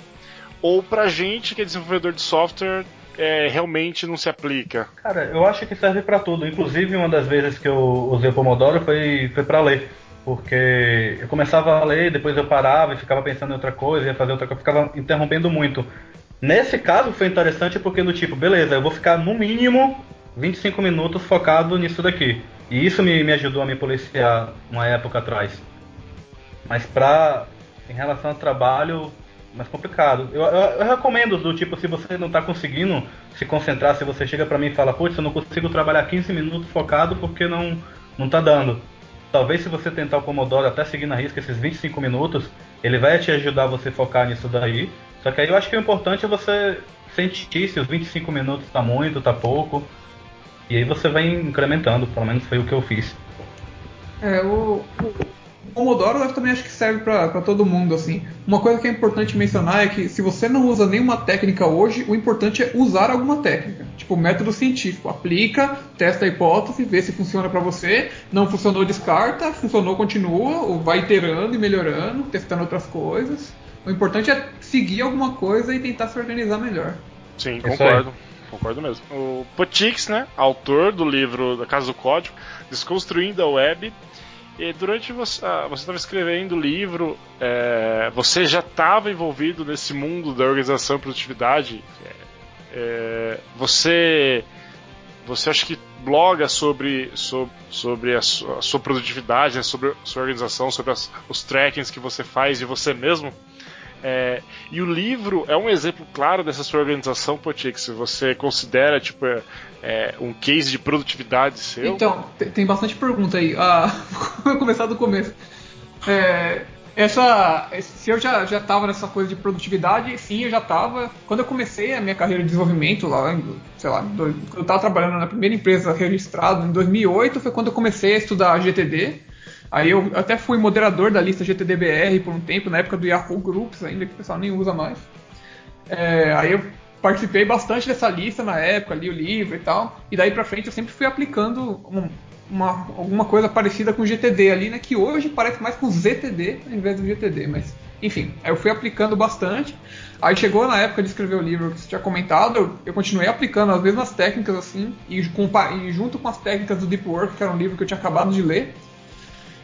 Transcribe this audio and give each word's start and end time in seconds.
ou 0.62 0.84
pra 0.84 1.08
gente 1.08 1.56
que 1.56 1.62
é 1.62 1.66
desenvolvedor 1.66 2.12
de 2.12 2.22
software 2.22 2.86
é, 3.18 3.48
realmente 3.48 4.06
não 4.06 4.18
se 4.18 4.30
aplica? 4.30 4.88
Cara, 5.02 5.26
eu 5.26 5.46
acho 5.46 5.66
que 5.66 5.76
serve 5.76 6.02
para 6.02 6.20
tudo. 6.20 6.48
Inclusive, 6.48 6.96
uma 6.96 7.10
das 7.10 7.28
vezes 7.28 7.58
que 7.58 7.68
eu 7.68 8.10
usei 8.12 8.30
o 8.30 8.34
Pomodoro 8.34 8.82
foi, 8.82 9.32
foi 9.34 9.44
para 9.44 9.62
ler. 9.62 9.90
Porque 10.24 11.20
eu 11.22 11.28
começava 11.28 11.80
a 11.80 11.84
ler, 11.84 12.12
depois 12.12 12.36
eu 12.36 12.46
parava 12.46 12.94
e 12.94 12.98
ficava 12.98 13.22
pensando 13.22 13.52
em 13.52 13.54
outra 13.54 13.72
coisa, 13.72 14.08
ia 14.08 14.16
fazer 14.16 14.32
outra 14.32 14.48
coisa, 14.48 14.60
ficava 14.60 14.92
interrompendo 14.96 15.50
muito. 15.50 15.86
Nesse 16.42 16.78
caso 16.78 17.12
foi 17.12 17.28
interessante 17.28 17.80
porque 17.80 18.02
do 18.02 18.12
tipo, 18.12 18.36
beleza, 18.36 18.76
eu 18.76 18.82
vou 18.82 18.92
ficar 18.92 19.18
no 19.18 19.34
mínimo 19.36 20.04
25 20.36 20.82
minutos 20.82 21.22
focado 21.22 21.78
nisso 21.78 22.02
daqui. 22.02 22.42
E 22.70 22.86
isso 22.86 23.04
me, 23.04 23.24
me 23.24 23.34
ajudou 23.34 23.62
a 23.62 23.66
me 23.66 23.76
policiar 23.76 24.50
uma 24.72 24.88
época 24.88 25.20
atrás. 25.20 25.62
Mas 26.68 26.86
pra. 26.86 27.46
Em 27.88 27.94
relação 27.94 28.32
ao 28.32 28.36
trabalho, 28.36 29.12
mais 29.56 29.70
complicado. 29.70 30.30
Eu, 30.34 30.42
eu, 30.44 30.80
eu, 30.80 30.86
recomendo 30.86 31.38
do 31.38 31.54
tipo, 31.54 31.80
se 31.80 31.88
você 31.88 32.18
não 32.18 32.28
está 32.28 32.42
conseguindo 32.42 33.04
se 33.36 33.46
concentrar, 33.46 33.96
se 33.96 34.04
você 34.04 34.28
chega 34.28 34.46
para 34.46 34.58
mim 34.58 34.68
e 34.68 34.76
fala, 34.76 34.94
putz, 34.94 35.18
eu 35.18 35.24
não 35.24 35.32
consigo 35.32 35.70
trabalhar 35.70 36.06
15 36.06 36.34
minutos 36.34 36.70
focado 36.70 37.16
porque 37.16 37.48
não, 37.48 37.78
não 38.18 38.30
tá 38.30 38.42
dando. 38.42 38.82
Talvez 39.32 39.62
se 39.62 39.70
você 39.70 39.90
tentar 39.90 40.18
o 40.18 40.22
Pomodoro 40.22 40.68
até 40.68 40.86
seguir 40.86 41.06
na 41.06 41.16
risca 41.16 41.40
esses 41.40 41.58
25 41.58 42.00
minutos, 42.00 42.50
ele 42.84 42.98
vai 42.98 43.18
te 43.20 43.32
ajudar 43.32 43.68
você 43.68 43.92
focar 43.92 44.28
nisso 44.28 44.48
daí. 44.48 44.90
Só 45.24 45.32
que 45.32 45.42
aí 45.42 45.50
eu 45.50 45.56
acho 45.58 45.70
que 45.70 45.76
o 45.76 45.80
importante 45.80 46.26
é 46.26 46.28
você 46.28 46.80
sentir 47.16 47.70
se 47.70 47.80
os 47.80 47.88
25 47.88 48.32
minutos 48.32 48.70
tá 48.72 48.82
muito, 48.82 49.22
tá 49.22 49.34
pouco. 49.34 49.84
E 50.70 50.78
aí 50.78 50.84
você 50.84 51.10
vai 51.10 51.28
incrementando, 51.28 52.08
pelo 52.08 52.26
menos 52.26 52.44
foi 52.46 52.60
o 52.60 52.66
que 52.66 52.74
eu 52.74 52.82
fiz. 52.82 53.16
É, 54.22 54.42
o 54.42 54.84
Pomodoro 55.74 56.20
eu 56.20 56.34
também 56.34 56.52
acho 56.52 56.64
que 56.64 56.70
serve 56.70 57.02
para 57.02 57.42
todo 57.42 57.66
mundo, 57.66 57.96
assim. 57.96 58.26
Uma 58.48 58.60
coisa 58.60 58.80
que 58.80 58.88
é 58.88 58.92
importante 58.92 59.38
mencionar 59.38 59.84
é 59.84 59.88
que 59.88 60.08
se 60.08 60.22
você 60.22 60.48
não 60.48 60.68
usa 60.68 60.86
nenhuma 60.86 61.18
técnica 61.18 61.66
hoje, 61.66 62.06
o 62.08 62.16
importante 62.16 62.64
é 62.64 62.72
usar 62.74 63.10
alguma 63.10 63.38
técnica. 63.42 63.86
Tipo, 63.98 64.16
método 64.16 64.54
científico. 64.54 65.10
Aplica, 65.10 65.78
testa 65.98 66.26
a 66.26 66.28
hipótese, 66.28 66.86
vê 66.86 67.02
se 67.02 67.12
funciona 67.12 67.50
para 67.50 67.60
você. 67.60 68.12
Não 68.32 68.50
funcionou, 68.50 68.86
descarta. 68.86 69.52
Funcionou, 69.52 69.96
continua. 69.96 70.62
Ou 70.62 70.80
vai 70.80 71.00
iterando 71.00 71.56
e 71.56 71.58
melhorando, 71.58 72.24
testando 72.24 72.62
outras 72.62 72.86
coisas. 72.86 73.54
O 73.86 73.92
importante 73.92 74.32
é 74.32 74.50
seguir 74.62 75.02
alguma 75.02 75.34
coisa 75.34 75.76
e 75.76 75.80
tentar 75.80 76.08
se 76.08 76.18
organizar 76.18 76.58
melhor. 76.58 76.96
Sim, 77.38 77.60
concordo 77.60 78.14
concordo 78.56 78.82
mesmo. 78.82 79.04
O 79.12 79.46
Potix, 79.56 80.08
né, 80.08 80.28
autor 80.36 80.92
do 80.92 81.08
livro 81.08 81.58
da 81.58 81.66
Casa 81.66 81.88
do 81.88 81.94
Código, 81.94 82.36
Desconstruindo 82.70 83.42
a 83.42 83.48
Web. 83.48 83.94
E 84.58 84.72
durante 84.72 85.12
você 85.12 85.46
ah, 85.46 85.68
estava 85.74 85.98
escrevendo 85.98 86.56
o 86.56 86.60
livro, 86.60 87.18
é, 87.42 88.10
você 88.16 88.46
já 88.46 88.60
estava 88.60 89.12
envolvido 89.12 89.66
nesse 89.66 89.94
mundo 89.94 90.34
da 90.34 90.46
organização 90.46 90.96
e 90.96 91.00
produtividade. 91.00 91.84
É, 92.06 92.12
é, 92.72 93.40
você, 93.58 94.46
você 95.26 95.50
acha 95.50 95.66
que 95.66 95.78
bloga 96.06 96.48
sobre, 96.48 97.12
sobre, 97.16 97.54
sobre 97.70 98.16
a, 98.16 98.22
sua, 98.22 98.60
a 98.60 98.62
sua 98.62 98.80
produtividade, 98.80 99.58
né, 99.58 99.64
sobre 99.64 99.90
a 99.90 99.96
sua 100.06 100.22
organização, 100.22 100.72
sobre 100.72 100.94
as, 100.94 101.12
os 101.28 101.44
trackings 101.44 101.92
que 101.92 102.00
você 102.00 102.24
faz 102.24 102.60
de 102.60 102.66
você 102.66 102.94
mesmo? 102.94 103.34
É, 104.04 104.42
e 104.72 104.82
o 104.82 104.86
livro 104.86 105.46
é 105.48 105.58
um 105.58 105.68
exemplo 105.68 106.06
claro 106.14 106.44
dessa 106.44 106.64
sua 106.64 106.80
organização, 106.80 107.38
Potix. 107.38 107.88
Você 107.88 108.36
considera 108.36 109.00
tipo 109.00 109.26
é, 109.26 109.42
é, 109.86 110.16
um 110.20 110.34
case 110.34 110.72
de 110.72 110.80
produtividade 110.80 111.60
seu? 111.60 111.94
Então, 111.94 112.26
tem 112.56 112.66
bastante 112.66 112.96
pergunta 112.96 113.38
aí. 113.38 113.56
Ah, 113.56 113.86
vou 114.44 114.58
começar 114.58 114.88
do 114.88 114.96
começo. 114.96 115.32
É, 116.08 116.64
essa, 116.96 117.70
se 117.82 118.10
eu 118.10 118.20
já 118.20 118.46
já 118.46 118.58
estava 118.58 118.88
nessa 118.88 119.08
coisa 119.08 119.30
de 119.30 119.36
produtividade, 119.36 120.18
sim, 120.18 120.44
eu 120.44 120.50
já 120.50 120.58
estava. 120.58 121.12
Quando 121.28 121.42
eu 121.42 121.46
comecei 121.46 121.94
a 121.94 122.02
minha 122.02 122.16
carreira 122.16 122.42
de 122.42 122.48
desenvolvimento 122.48 123.08
lá, 123.08 123.38
sei 123.78 123.90
lá, 123.92 124.02
quando 124.02 124.36
eu 124.56 124.62
estava 124.62 124.80
trabalhando 124.80 125.20
na 125.20 125.28
primeira 125.28 125.54
empresa 125.54 125.94
registrada 125.94 126.66
em 126.66 126.72
2008, 126.72 127.40
foi 127.40 127.52
quando 127.52 127.68
eu 127.68 127.74
comecei 127.74 128.16
a 128.16 128.18
estudar 128.18 128.60
GTD. 128.60 129.22
Aí 129.72 129.92
eu 129.92 130.12
até 130.16 130.36
fui 130.36 130.58
moderador 130.58 131.12
da 131.12 131.22
lista 131.22 131.44
GTDBR 131.44 132.22
por 132.22 132.34
um 132.34 132.40
tempo, 132.40 132.72
na 132.72 132.80
época 132.80 132.98
do 132.98 133.06
Yahoo 133.06 133.38
Groups 133.38 133.84
ainda, 133.84 134.06
que 134.06 134.14
o 134.14 134.18
pessoal 134.18 134.40
nem 134.40 134.52
usa 134.52 134.74
mais. 134.74 134.98
É, 135.90 136.34
aí 136.34 136.54
eu 136.54 136.62
participei 137.06 137.46
bastante 137.46 137.88
dessa 137.88 138.10
lista 138.10 138.42
na 138.42 138.58
época, 138.58 138.96
li 138.96 139.12
o 139.12 139.14
livro 139.14 139.56
e 139.56 139.60
tal. 139.60 140.02
E 140.12 140.18
daí 140.18 140.32
pra 140.32 140.44
frente 140.44 140.66
eu 140.66 140.74
sempre 140.74 140.92
fui 140.92 141.06
aplicando 141.06 141.80
um, 141.88 142.10
uma, 142.50 142.88
alguma 142.98 143.26
coisa 143.26 143.48
parecida 143.48 143.94
com 143.94 144.04
GTD 144.04 144.50
ali, 144.50 144.70
né? 144.72 144.80
Que 144.80 144.96
hoje 144.96 145.30
parece 145.30 145.62
mais 145.62 145.76
com 145.76 145.88
ZTD 145.88 146.62
ao 146.66 146.74
invés 146.74 147.00
do 147.00 147.06
GTD, 147.06 147.46
mas 147.46 147.76
enfim, 148.02 148.34
eu 148.44 148.56
fui 148.56 148.72
aplicando 148.72 149.16
bastante. 149.16 149.78
Aí 150.20 150.36
chegou 150.36 150.68
na 150.68 150.82
época 150.82 151.04
de 151.04 151.10
escrever 151.10 151.36
o 151.36 151.44
livro 151.44 151.70
que 151.70 151.82
você 151.82 151.90
tinha 151.90 152.02
comentado, 152.02 152.58
eu, 152.58 152.76
eu 152.88 152.94
continuei 152.94 153.28
aplicando 153.28 153.72
as 153.72 153.84
mesmas 153.84 154.10
técnicas 154.10 154.56
assim, 154.56 154.96
e, 155.08 155.24
com, 155.30 155.48
e 155.84 155.92
junto 155.92 156.18
com 156.18 156.28
as 156.28 156.40
técnicas 156.40 156.80
do 156.80 156.88
Deep 156.88 157.08
Work, 157.08 157.36
que 157.36 157.44
era 157.44 157.52
um 157.52 157.58
livro 157.58 157.78
que 157.78 157.84
eu 157.84 157.88
tinha 157.88 158.00
acabado 158.00 158.32
de 158.32 158.42
ler, 158.42 158.74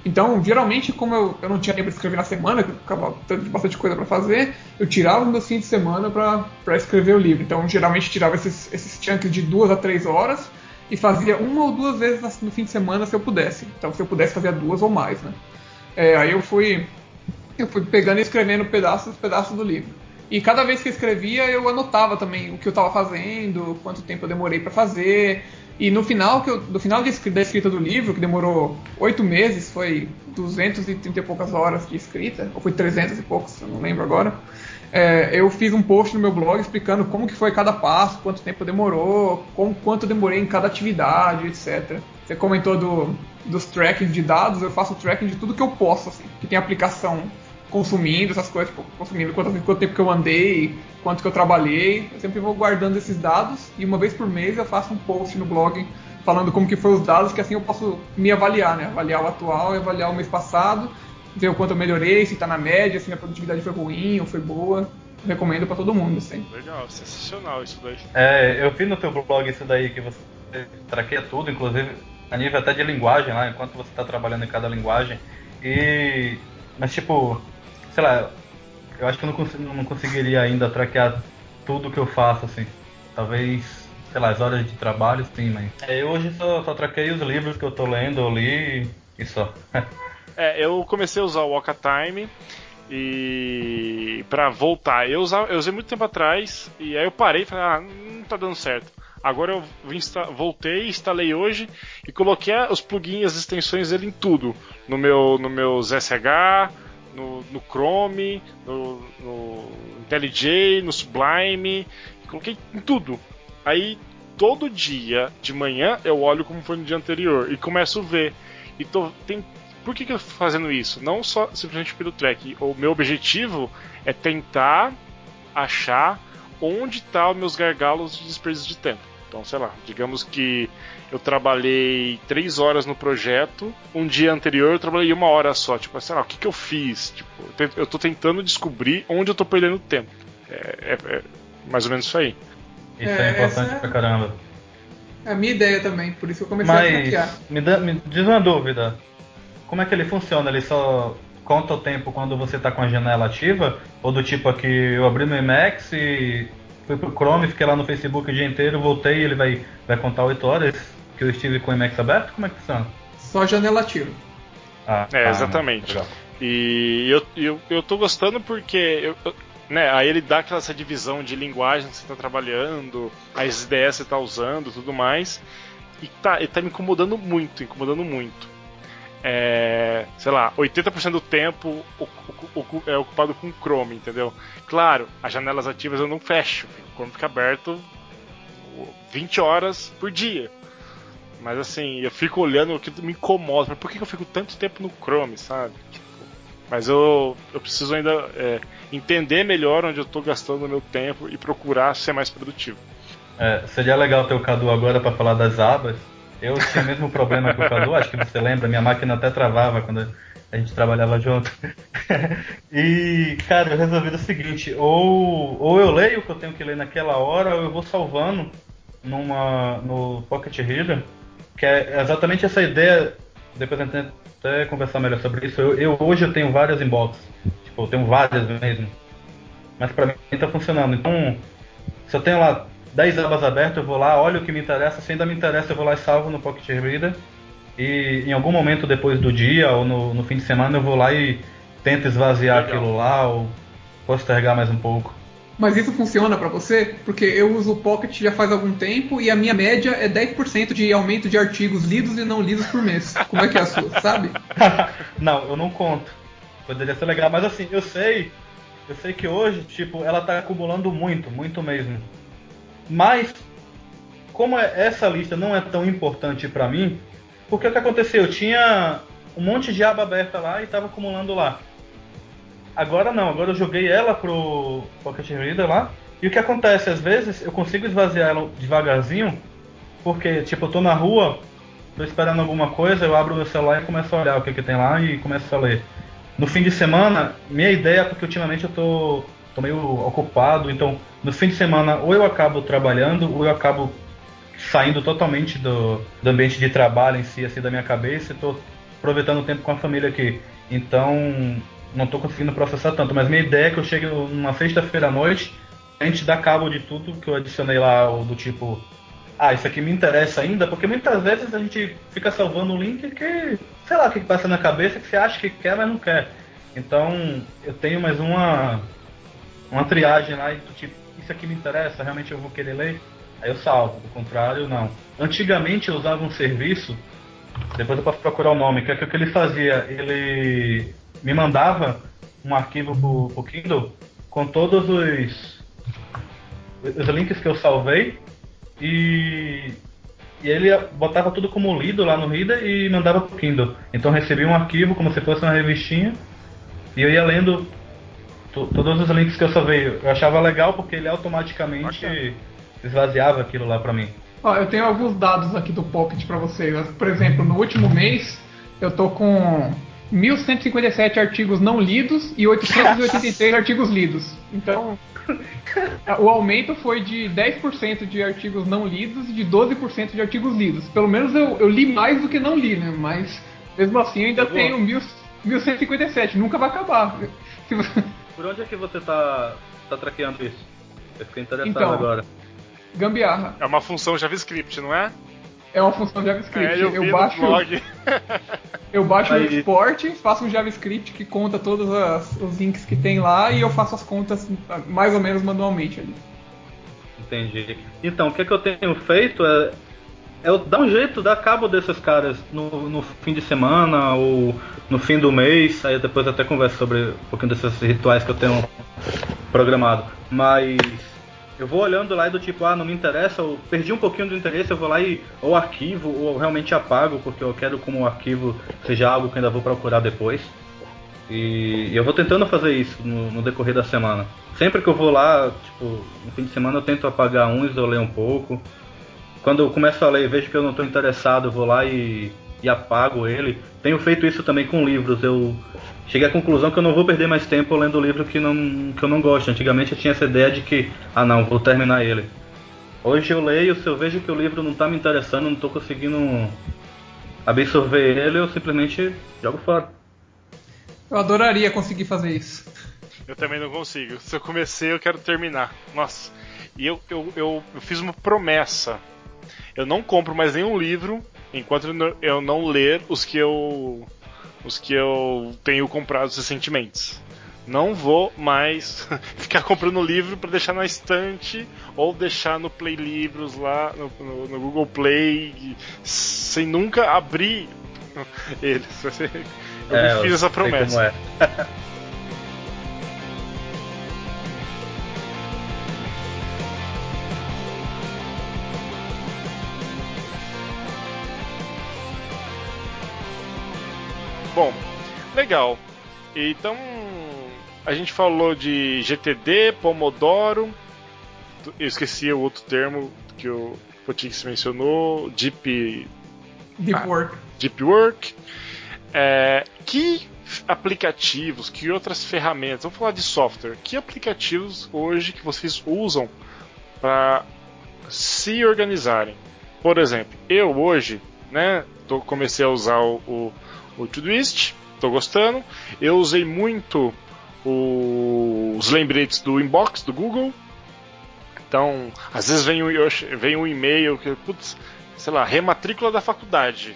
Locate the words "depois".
223.56-223.80, 238.86-239.20, 327.78-327.98, 405.98-406.28, 420.00-420.42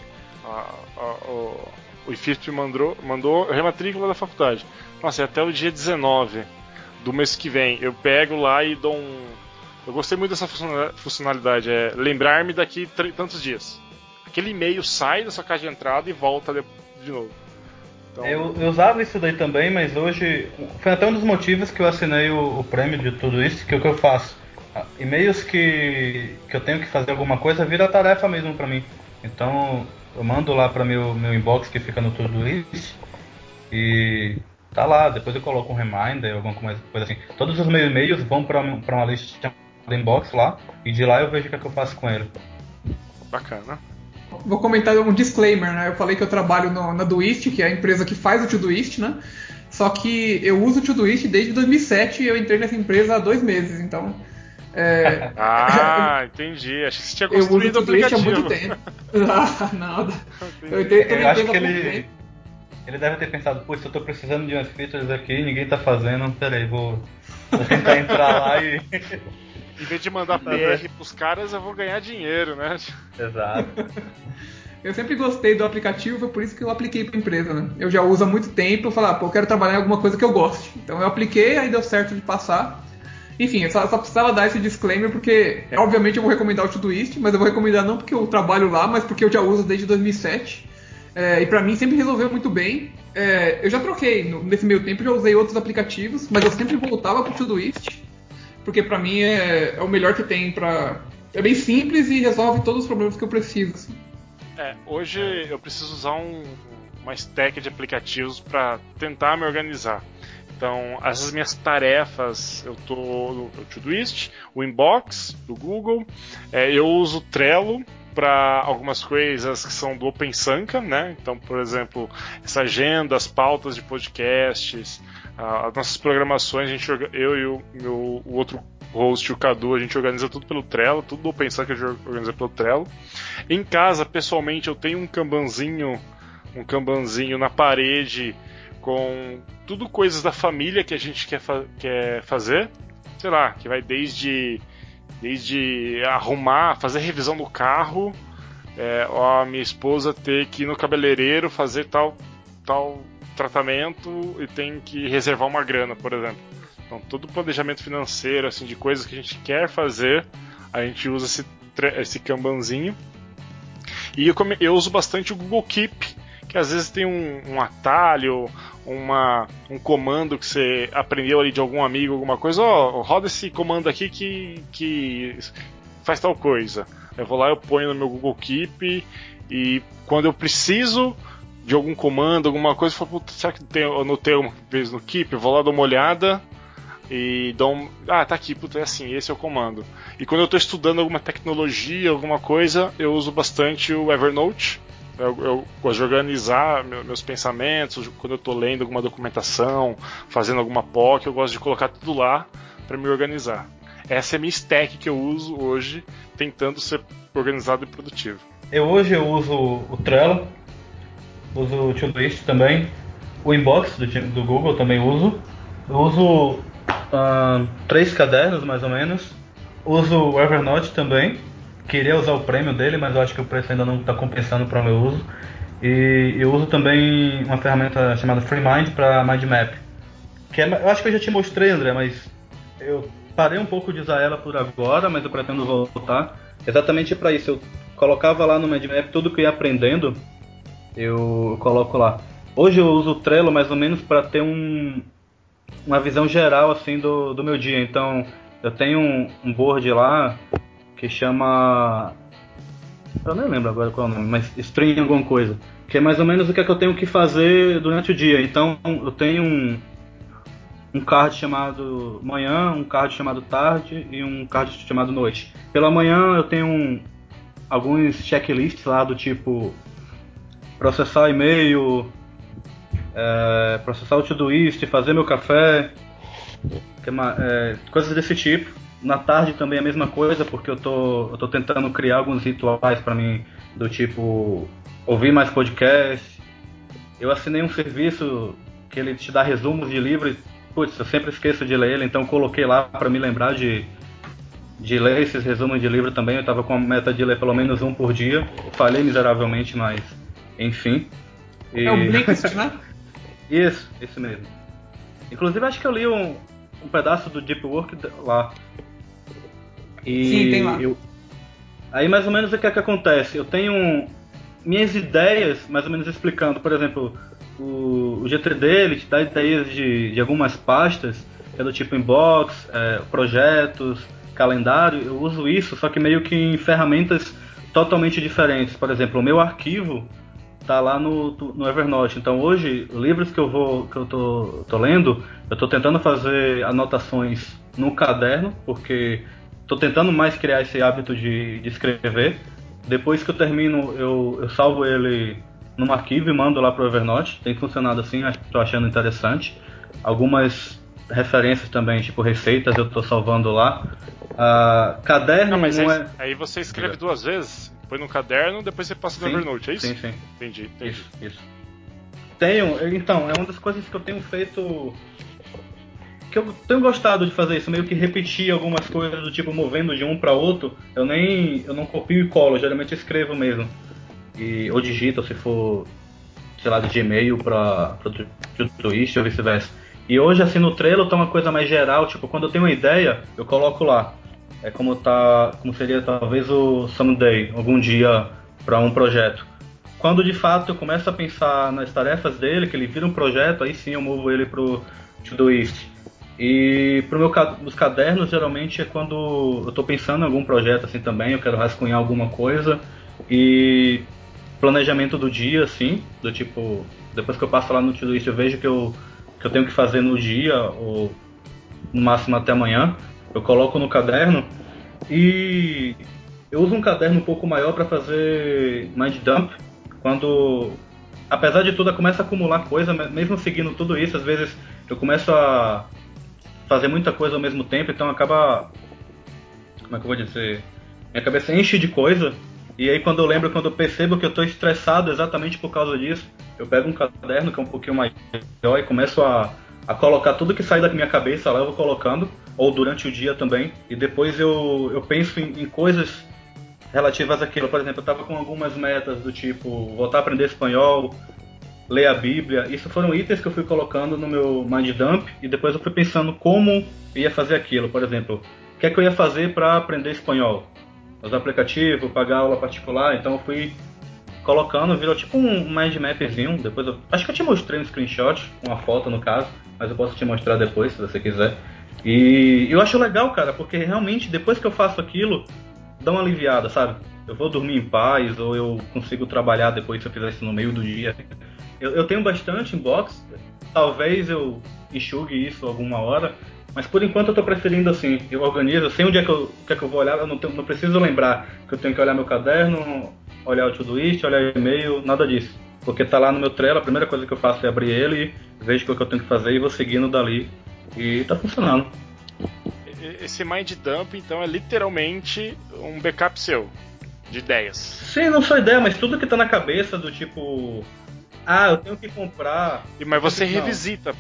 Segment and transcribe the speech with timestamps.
[1.28, 4.66] O, IFISP mandou, mandou rematrícula da faculdade.
[5.02, 6.44] Nossa, é até o dia 19
[7.04, 7.80] do mês que vem.
[7.82, 9.26] Eu pego lá e dou um.
[9.88, 10.48] Eu gostei muito dessa
[10.96, 13.80] funcionalidade, é lembrar-me daqui tantos dias.
[14.26, 16.54] Aquele e-mail sai da sua caixa de entrada e volta
[17.04, 17.32] de novo.
[18.12, 18.26] Então...
[18.26, 20.50] Eu, eu, usava isso daí também, mas hoje
[20.80, 23.76] foi até um dos motivos que eu assinei o, o prêmio de tudo isso, que
[23.76, 24.38] é o que eu faço.
[24.74, 28.84] Ah, e-mails que, que eu tenho que fazer alguma coisa vira tarefa mesmo para mim.
[29.22, 32.98] Então eu mando lá para meu meu inbox que fica no tudo isso
[33.72, 34.38] e
[34.74, 35.10] tá lá.
[35.10, 37.18] Depois eu coloco um reminder, alguma coisa, coisa assim.
[37.38, 39.52] Todos os meus e-mails vão para uma lista
[39.88, 42.10] de inbox lá e de lá eu vejo o que, é que eu faço com
[42.10, 42.30] ele.
[43.30, 43.78] Bacana
[44.46, 45.88] vou comentar um disclaimer, né?
[45.90, 48.48] Eu falei que eu trabalho no, na Doist, que é a empresa que faz o
[48.48, 49.16] Todoist, né?
[49.70, 53.44] Só que eu uso o Todoist desde 2007 e eu entrei nessa empresa há dois
[53.44, 54.16] meses, então...
[54.74, 55.32] É...
[55.38, 56.84] ah, entendi.
[56.86, 58.78] Acho que você tinha construído eu uso o Todoist há muito tempo.
[59.30, 60.14] ah, nada.
[60.62, 62.06] Eu entrei eu acho que ele...
[62.88, 66.32] Ele deve ter pensado, putz, eu tô precisando de umas features aqui, ninguém tá fazendo,
[66.34, 67.02] peraí, vou,
[67.50, 68.80] vou tentar entrar lá e...
[69.80, 72.78] Em vez de mandar PR pros caras, eu vou ganhar dinheiro, né?
[73.18, 73.70] Exato.
[74.84, 77.70] Eu sempre gostei do aplicativo, foi por isso que eu apliquei para empresa, né?
[77.80, 80.00] Eu já uso há muito tempo, eu falei, ah, pô, eu quero trabalhar em alguma
[80.00, 80.72] coisa que eu goste.
[80.76, 82.86] Então eu apliquei, aí deu certo de passar.
[83.40, 87.20] Enfim, eu só, só precisava dar esse disclaimer porque, obviamente, eu vou recomendar o Todoist,
[87.20, 89.88] mas eu vou recomendar não porque eu trabalho lá, mas porque eu já uso desde
[89.88, 90.70] 2007.
[91.16, 92.94] É, e para mim sempre resolveu muito bem.
[93.16, 96.76] É, eu já troquei, no, nesse meio tempo já usei outros aplicativos, mas eu sempre
[96.76, 98.05] voltava pro Todoist
[98.66, 101.00] porque para mim é, é, o melhor que tem para
[101.34, 103.76] é bem simples e resolve todos os problemas que eu preciso.
[103.76, 103.96] Assim.
[104.58, 106.44] É, hoje eu preciso usar um,
[107.04, 110.04] uma stack de aplicativos para tentar me organizar.
[110.58, 116.08] Então, as minhas tarefas, eu tô no Todoist, o Inbox do Google,
[116.52, 117.84] é, eu uso Trello
[118.16, 121.16] para algumas coisas que são do OpenSanka, né?
[121.22, 122.10] Então, por exemplo,
[122.44, 125.04] essa agenda, as pautas de podcasts,
[125.38, 128.60] as nossas programações, a gente, eu e o meu o outro
[128.94, 132.32] host, o Cadu, a gente organiza tudo pelo Trello, tudo do OpenSanka a gente organiza
[132.32, 132.88] pelo Trello.
[133.50, 136.00] Em casa, pessoalmente, eu tenho um Kanbanzinho,
[136.56, 138.34] um Kanbanzinho na parede
[138.80, 142.70] com tudo coisas da família que a gente quer, fa quer fazer.
[143.18, 144.62] Sei lá, que vai desde
[145.22, 148.14] desde arrumar, fazer revisão do carro,
[148.78, 152.18] é, a minha esposa ter que ir no cabeleireiro fazer tal,
[152.66, 153.02] tal
[153.36, 156.42] tratamento e tem que reservar uma grana, por exemplo.
[156.86, 160.26] Então, todo o planejamento financeiro, assim, de coisas que a gente quer fazer,
[160.72, 161.46] a gente usa esse,
[162.00, 162.96] esse Kanbanzinho.
[164.18, 166.16] E eu, eu uso bastante o Google Keep,
[166.48, 168.50] que às vezes tem um, um atalho,
[168.86, 173.28] uma, um comando que você aprendeu ali de algum amigo, alguma coisa, ó, oh, roda
[173.28, 175.38] esse comando aqui que, que
[176.04, 176.86] faz tal coisa.
[177.18, 179.04] Eu vou lá, eu ponho no meu Google Keep
[179.50, 181.16] e quando eu preciso
[181.64, 185.00] de algum comando, alguma coisa, eu falo, será que tem, eu anotei alguma vez no
[185.00, 185.34] Keep?
[185.34, 186.42] Eu vou lá, dou uma olhada
[187.10, 189.84] e dou um, ah, tá aqui, puta, é assim, esse é o comando.
[190.20, 194.80] E quando eu estou estudando alguma tecnologia, alguma coisa, eu uso bastante o Evernote
[195.18, 199.96] eu, eu gosto de organizar meus pensamentos, quando eu estou lendo alguma documentação,
[200.30, 202.46] fazendo alguma POC, eu gosto de colocar tudo lá
[202.88, 203.68] para me organizar.
[204.10, 206.04] Essa é a minha stack que eu uso hoje,
[206.38, 207.02] tentando ser
[207.34, 208.40] organizado e produtivo.
[208.72, 210.48] Eu hoje eu uso o Trello,
[211.56, 212.90] uso o Todoist também,
[213.44, 215.40] o Inbox do, do Google também uso.
[215.90, 219.32] Eu uso uh, três cadernos mais ou menos,
[219.86, 221.40] uso o Evernote também
[221.88, 224.66] queria usar o prêmio dele, mas eu acho que o preço ainda não está compensando
[224.66, 225.26] para o meu uso.
[225.82, 229.74] E eu uso também uma ferramenta chamada FreeMind para MindMap.
[230.52, 232.30] Que é, eu acho que eu já te mostrei, André, mas
[232.80, 236.40] eu parei um pouco de usar ela por agora, mas eu pretendo voltar.
[236.66, 237.52] Exatamente para isso.
[237.52, 237.62] Eu
[237.96, 240.16] colocava lá no MindMap tudo que eu ia aprendendo,
[240.96, 242.20] eu coloco lá.
[242.56, 245.02] Hoje eu uso o Trello mais ou menos para ter um,
[245.86, 247.82] uma visão geral assim do, do meu dia.
[247.82, 248.26] Então
[248.64, 250.38] eu tenho um, um board lá
[250.96, 252.14] que chama.
[253.26, 255.58] Eu nem lembro agora qual é o nome, mas String alguma coisa.
[255.88, 258.16] Que é mais ou menos o que, é que eu tenho que fazer durante o
[258.16, 258.42] dia.
[258.42, 259.80] Então eu tenho um,
[260.94, 265.54] um card chamado manhã, um card chamado tarde e um card chamado noite.
[265.72, 267.00] Pela manhã eu tenho um,
[267.70, 269.74] alguns checklists lá do tipo
[270.78, 272.12] processar e-mail,
[273.14, 275.92] é, processar o Todoist, fazer meu café,
[277.40, 278.85] é, coisas desse tipo.
[279.02, 282.44] Na tarde também é a mesma coisa, porque eu tô, eu tô tentando criar alguns
[282.44, 283.44] rituais para mim,
[283.76, 284.68] do tipo
[285.06, 286.42] ouvir mais podcast.
[287.20, 288.56] Eu assinei um serviço
[288.90, 290.36] que ele te dá resumos de livros.
[290.74, 293.86] Putz, eu sempre esqueço de ler ele, então coloquei lá para me lembrar de,
[294.80, 296.38] de ler esses resumos de livro também.
[296.38, 298.48] Eu tava com a meta de ler pelo menos um por dia.
[298.74, 300.02] Falei miseravelmente, mas
[300.58, 301.08] enfim.
[301.74, 301.86] E...
[301.86, 302.72] É o Blinkist, né?
[303.50, 304.46] Isso, isso mesmo.
[305.32, 306.36] Inclusive acho que eu li um,
[306.84, 308.54] um pedaço do Deep Work lá.
[310.06, 310.82] E Sim, tem lá.
[310.82, 310.98] Eu...
[311.92, 313.38] Aí mais ou menos o que é que acontece?
[313.38, 314.08] Eu tenho
[314.66, 317.14] minhas ideias, mais ou menos explicando, por exemplo,
[317.60, 321.96] o, o GTD ele te dá ideias de, de algumas pastas, que é do tipo
[321.96, 327.34] inbox, é, projetos, calendário, eu uso isso, só que meio que em ferramentas
[327.72, 328.76] totalmente diferentes.
[328.76, 330.08] Por exemplo, o meu arquivo
[330.66, 332.20] tá lá no, no Evernote.
[332.20, 336.64] Então hoje, livros que eu vou que eu tô, tô lendo, eu tô tentando fazer
[336.66, 339.24] anotações no caderno, porque
[339.68, 342.38] tô tentando mais criar esse hábito de, de escrever.
[342.88, 345.38] Depois que eu termino, eu, eu salvo ele
[345.78, 347.40] num arquivo e mando lá pro Evernote.
[347.44, 349.60] Tem funcionado assim, estou achando interessante.
[350.04, 353.88] Algumas referências também, tipo receitas, eu estou salvando lá.
[354.32, 356.08] Uh, caderno não, mas aí, é...
[356.20, 359.74] aí você escreve duas vezes, põe no caderno, depois você passa no sim, Evernote, é
[359.76, 359.88] isso?
[359.88, 360.14] Sim, sim.
[360.36, 360.92] Entendi, entendi.
[360.92, 361.40] Isso, isso.
[362.38, 364.94] Tenho, então, é uma das coisas que eu tenho feito
[366.32, 369.96] que eu tenho gostado de fazer isso, meio que repetir algumas coisas do tipo movendo
[369.96, 370.76] de um para outro.
[370.96, 373.68] Eu nem eu não copio e colo, geralmente escrevo mesmo.
[374.38, 375.88] E ou digito se for
[376.62, 377.98] sei lá de Gmail para
[378.60, 379.70] o Twist ou vice-versa.
[380.08, 382.72] E hoje assim no Trello tá uma coisa mais geral, tipo, quando eu tenho uma
[382.72, 384.14] ideia, eu coloco lá.
[384.62, 388.28] É como tá, como seria talvez o someday, algum dia
[388.66, 389.46] para um projeto.
[390.00, 393.64] Quando de fato eu começo a pensar nas tarefas dele, que ele vira um projeto,
[393.64, 394.84] aí sim eu movo ele pro
[395.28, 395.88] Todoist.
[396.38, 397.32] E pro meu
[397.66, 401.58] os cadernos geralmente é quando eu estou pensando em algum projeto assim também, eu quero
[401.58, 402.80] rascunhar alguma coisa.
[403.30, 404.02] E
[404.60, 408.58] planejamento do dia assim, do tipo, depois que eu passo lá no Todoist eu vejo
[408.58, 408.94] que eu
[409.40, 411.12] que eu tenho que fazer no dia ou
[411.94, 412.96] no máximo até amanhã,
[413.34, 414.44] eu coloco no caderno.
[415.10, 415.96] E
[416.52, 419.52] eu uso um caderno um pouco maior para fazer mind dump,
[420.02, 420.72] quando
[421.30, 424.56] apesar de tudo, começa a acumular coisa, mesmo seguindo tudo isso, às vezes
[424.90, 425.86] eu começo a
[426.68, 428.72] fazer muita coisa ao mesmo tempo, então acaba.
[429.84, 430.64] Como é que eu vou dizer?
[431.14, 432.34] Minha cabeça enche de coisa,
[432.78, 435.98] e aí quando eu lembro, quando eu percebo que eu estou estressado exatamente por causa
[435.98, 436.26] disso,
[436.60, 438.12] eu pego um caderno que é um pouquinho maior
[438.80, 439.54] e começo a,
[439.88, 443.12] a colocar tudo que sai da minha cabeça lá, eu vou colocando, ou durante o
[443.12, 446.26] dia também, e depois eu, eu penso em, em coisas
[446.92, 447.68] relativas àquilo.
[447.68, 451.14] Por exemplo, eu estava com algumas metas do tipo voltar a aprender espanhol,
[451.90, 452.66] ler a Bíblia.
[452.70, 455.92] Isso foram itens que eu fui colocando no meu mind dump e depois eu fui
[455.92, 456.84] pensando como
[457.16, 457.90] ia fazer aquilo.
[457.90, 458.42] Por exemplo,
[458.76, 460.68] o que é que eu ia fazer para aprender espanhol?
[461.22, 463.16] Os aplicativos, pagar aula particular.
[463.16, 463.74] Então eu fui
[464.44, 466.58] colocando, virou tipo um mind mapzinho.
[466.58, 469.48] Depois eu, acho que eu te mostrei um screenshot, uma foto no caso,
[469.80, 471.56] mas eu posso te mostrar depois se você quiser.
[472.04, 475.46] E eu acho legal, cara, porque realmente depois que eu faço aquilo,
[476.02, 476.96] dá uma aliviada, sabe?
[477.28, 480.54] Eu vou dormir em paz ou eu consigo trabalhar depois se eu fizer isso no
[480.54, 481.16] meio do dia.
[481.80, 483.26] Eu, eu tenho bastante inbox,
[483.74, 484.62] talvez eu
[484.94, 486.34] enxugue isso alguma hora,
[486.74, 489.74] mas por enquanto eu tô preferindo assim, eu organizo, sei onde é que eu, que
[489.74, 492.00] é que eu vou olhar, eu não, tenho, não preciso lembrar que eu tenho que
[492.00, 493.14] olhar meu caderno,
[493.46, 495.54] olhar o Todoist, olhar e-mail, nada disso.
[495.84, 498.34] Porque tá lá no meu Trello, a primeira coisa que eu faço é abrir ele,
[498.62, 500.50] vejo o que eu tenho que fazer e vou seguindo dali.
[500.96, 501.88] E tá funcionando
[503.22, 506.70] esse mind dump, então, é literalmente um backup seu
[507.30, 507.78] de ideias.
[507.78, 510.84] Sim, não só ideia, mas tudo que tá na cabeça do tipo.
[511.46, 512.86] Ah, eu tenho que comprar.
[513.00, 513.52] E, mas você não.
[513.52, 514.16] revisita.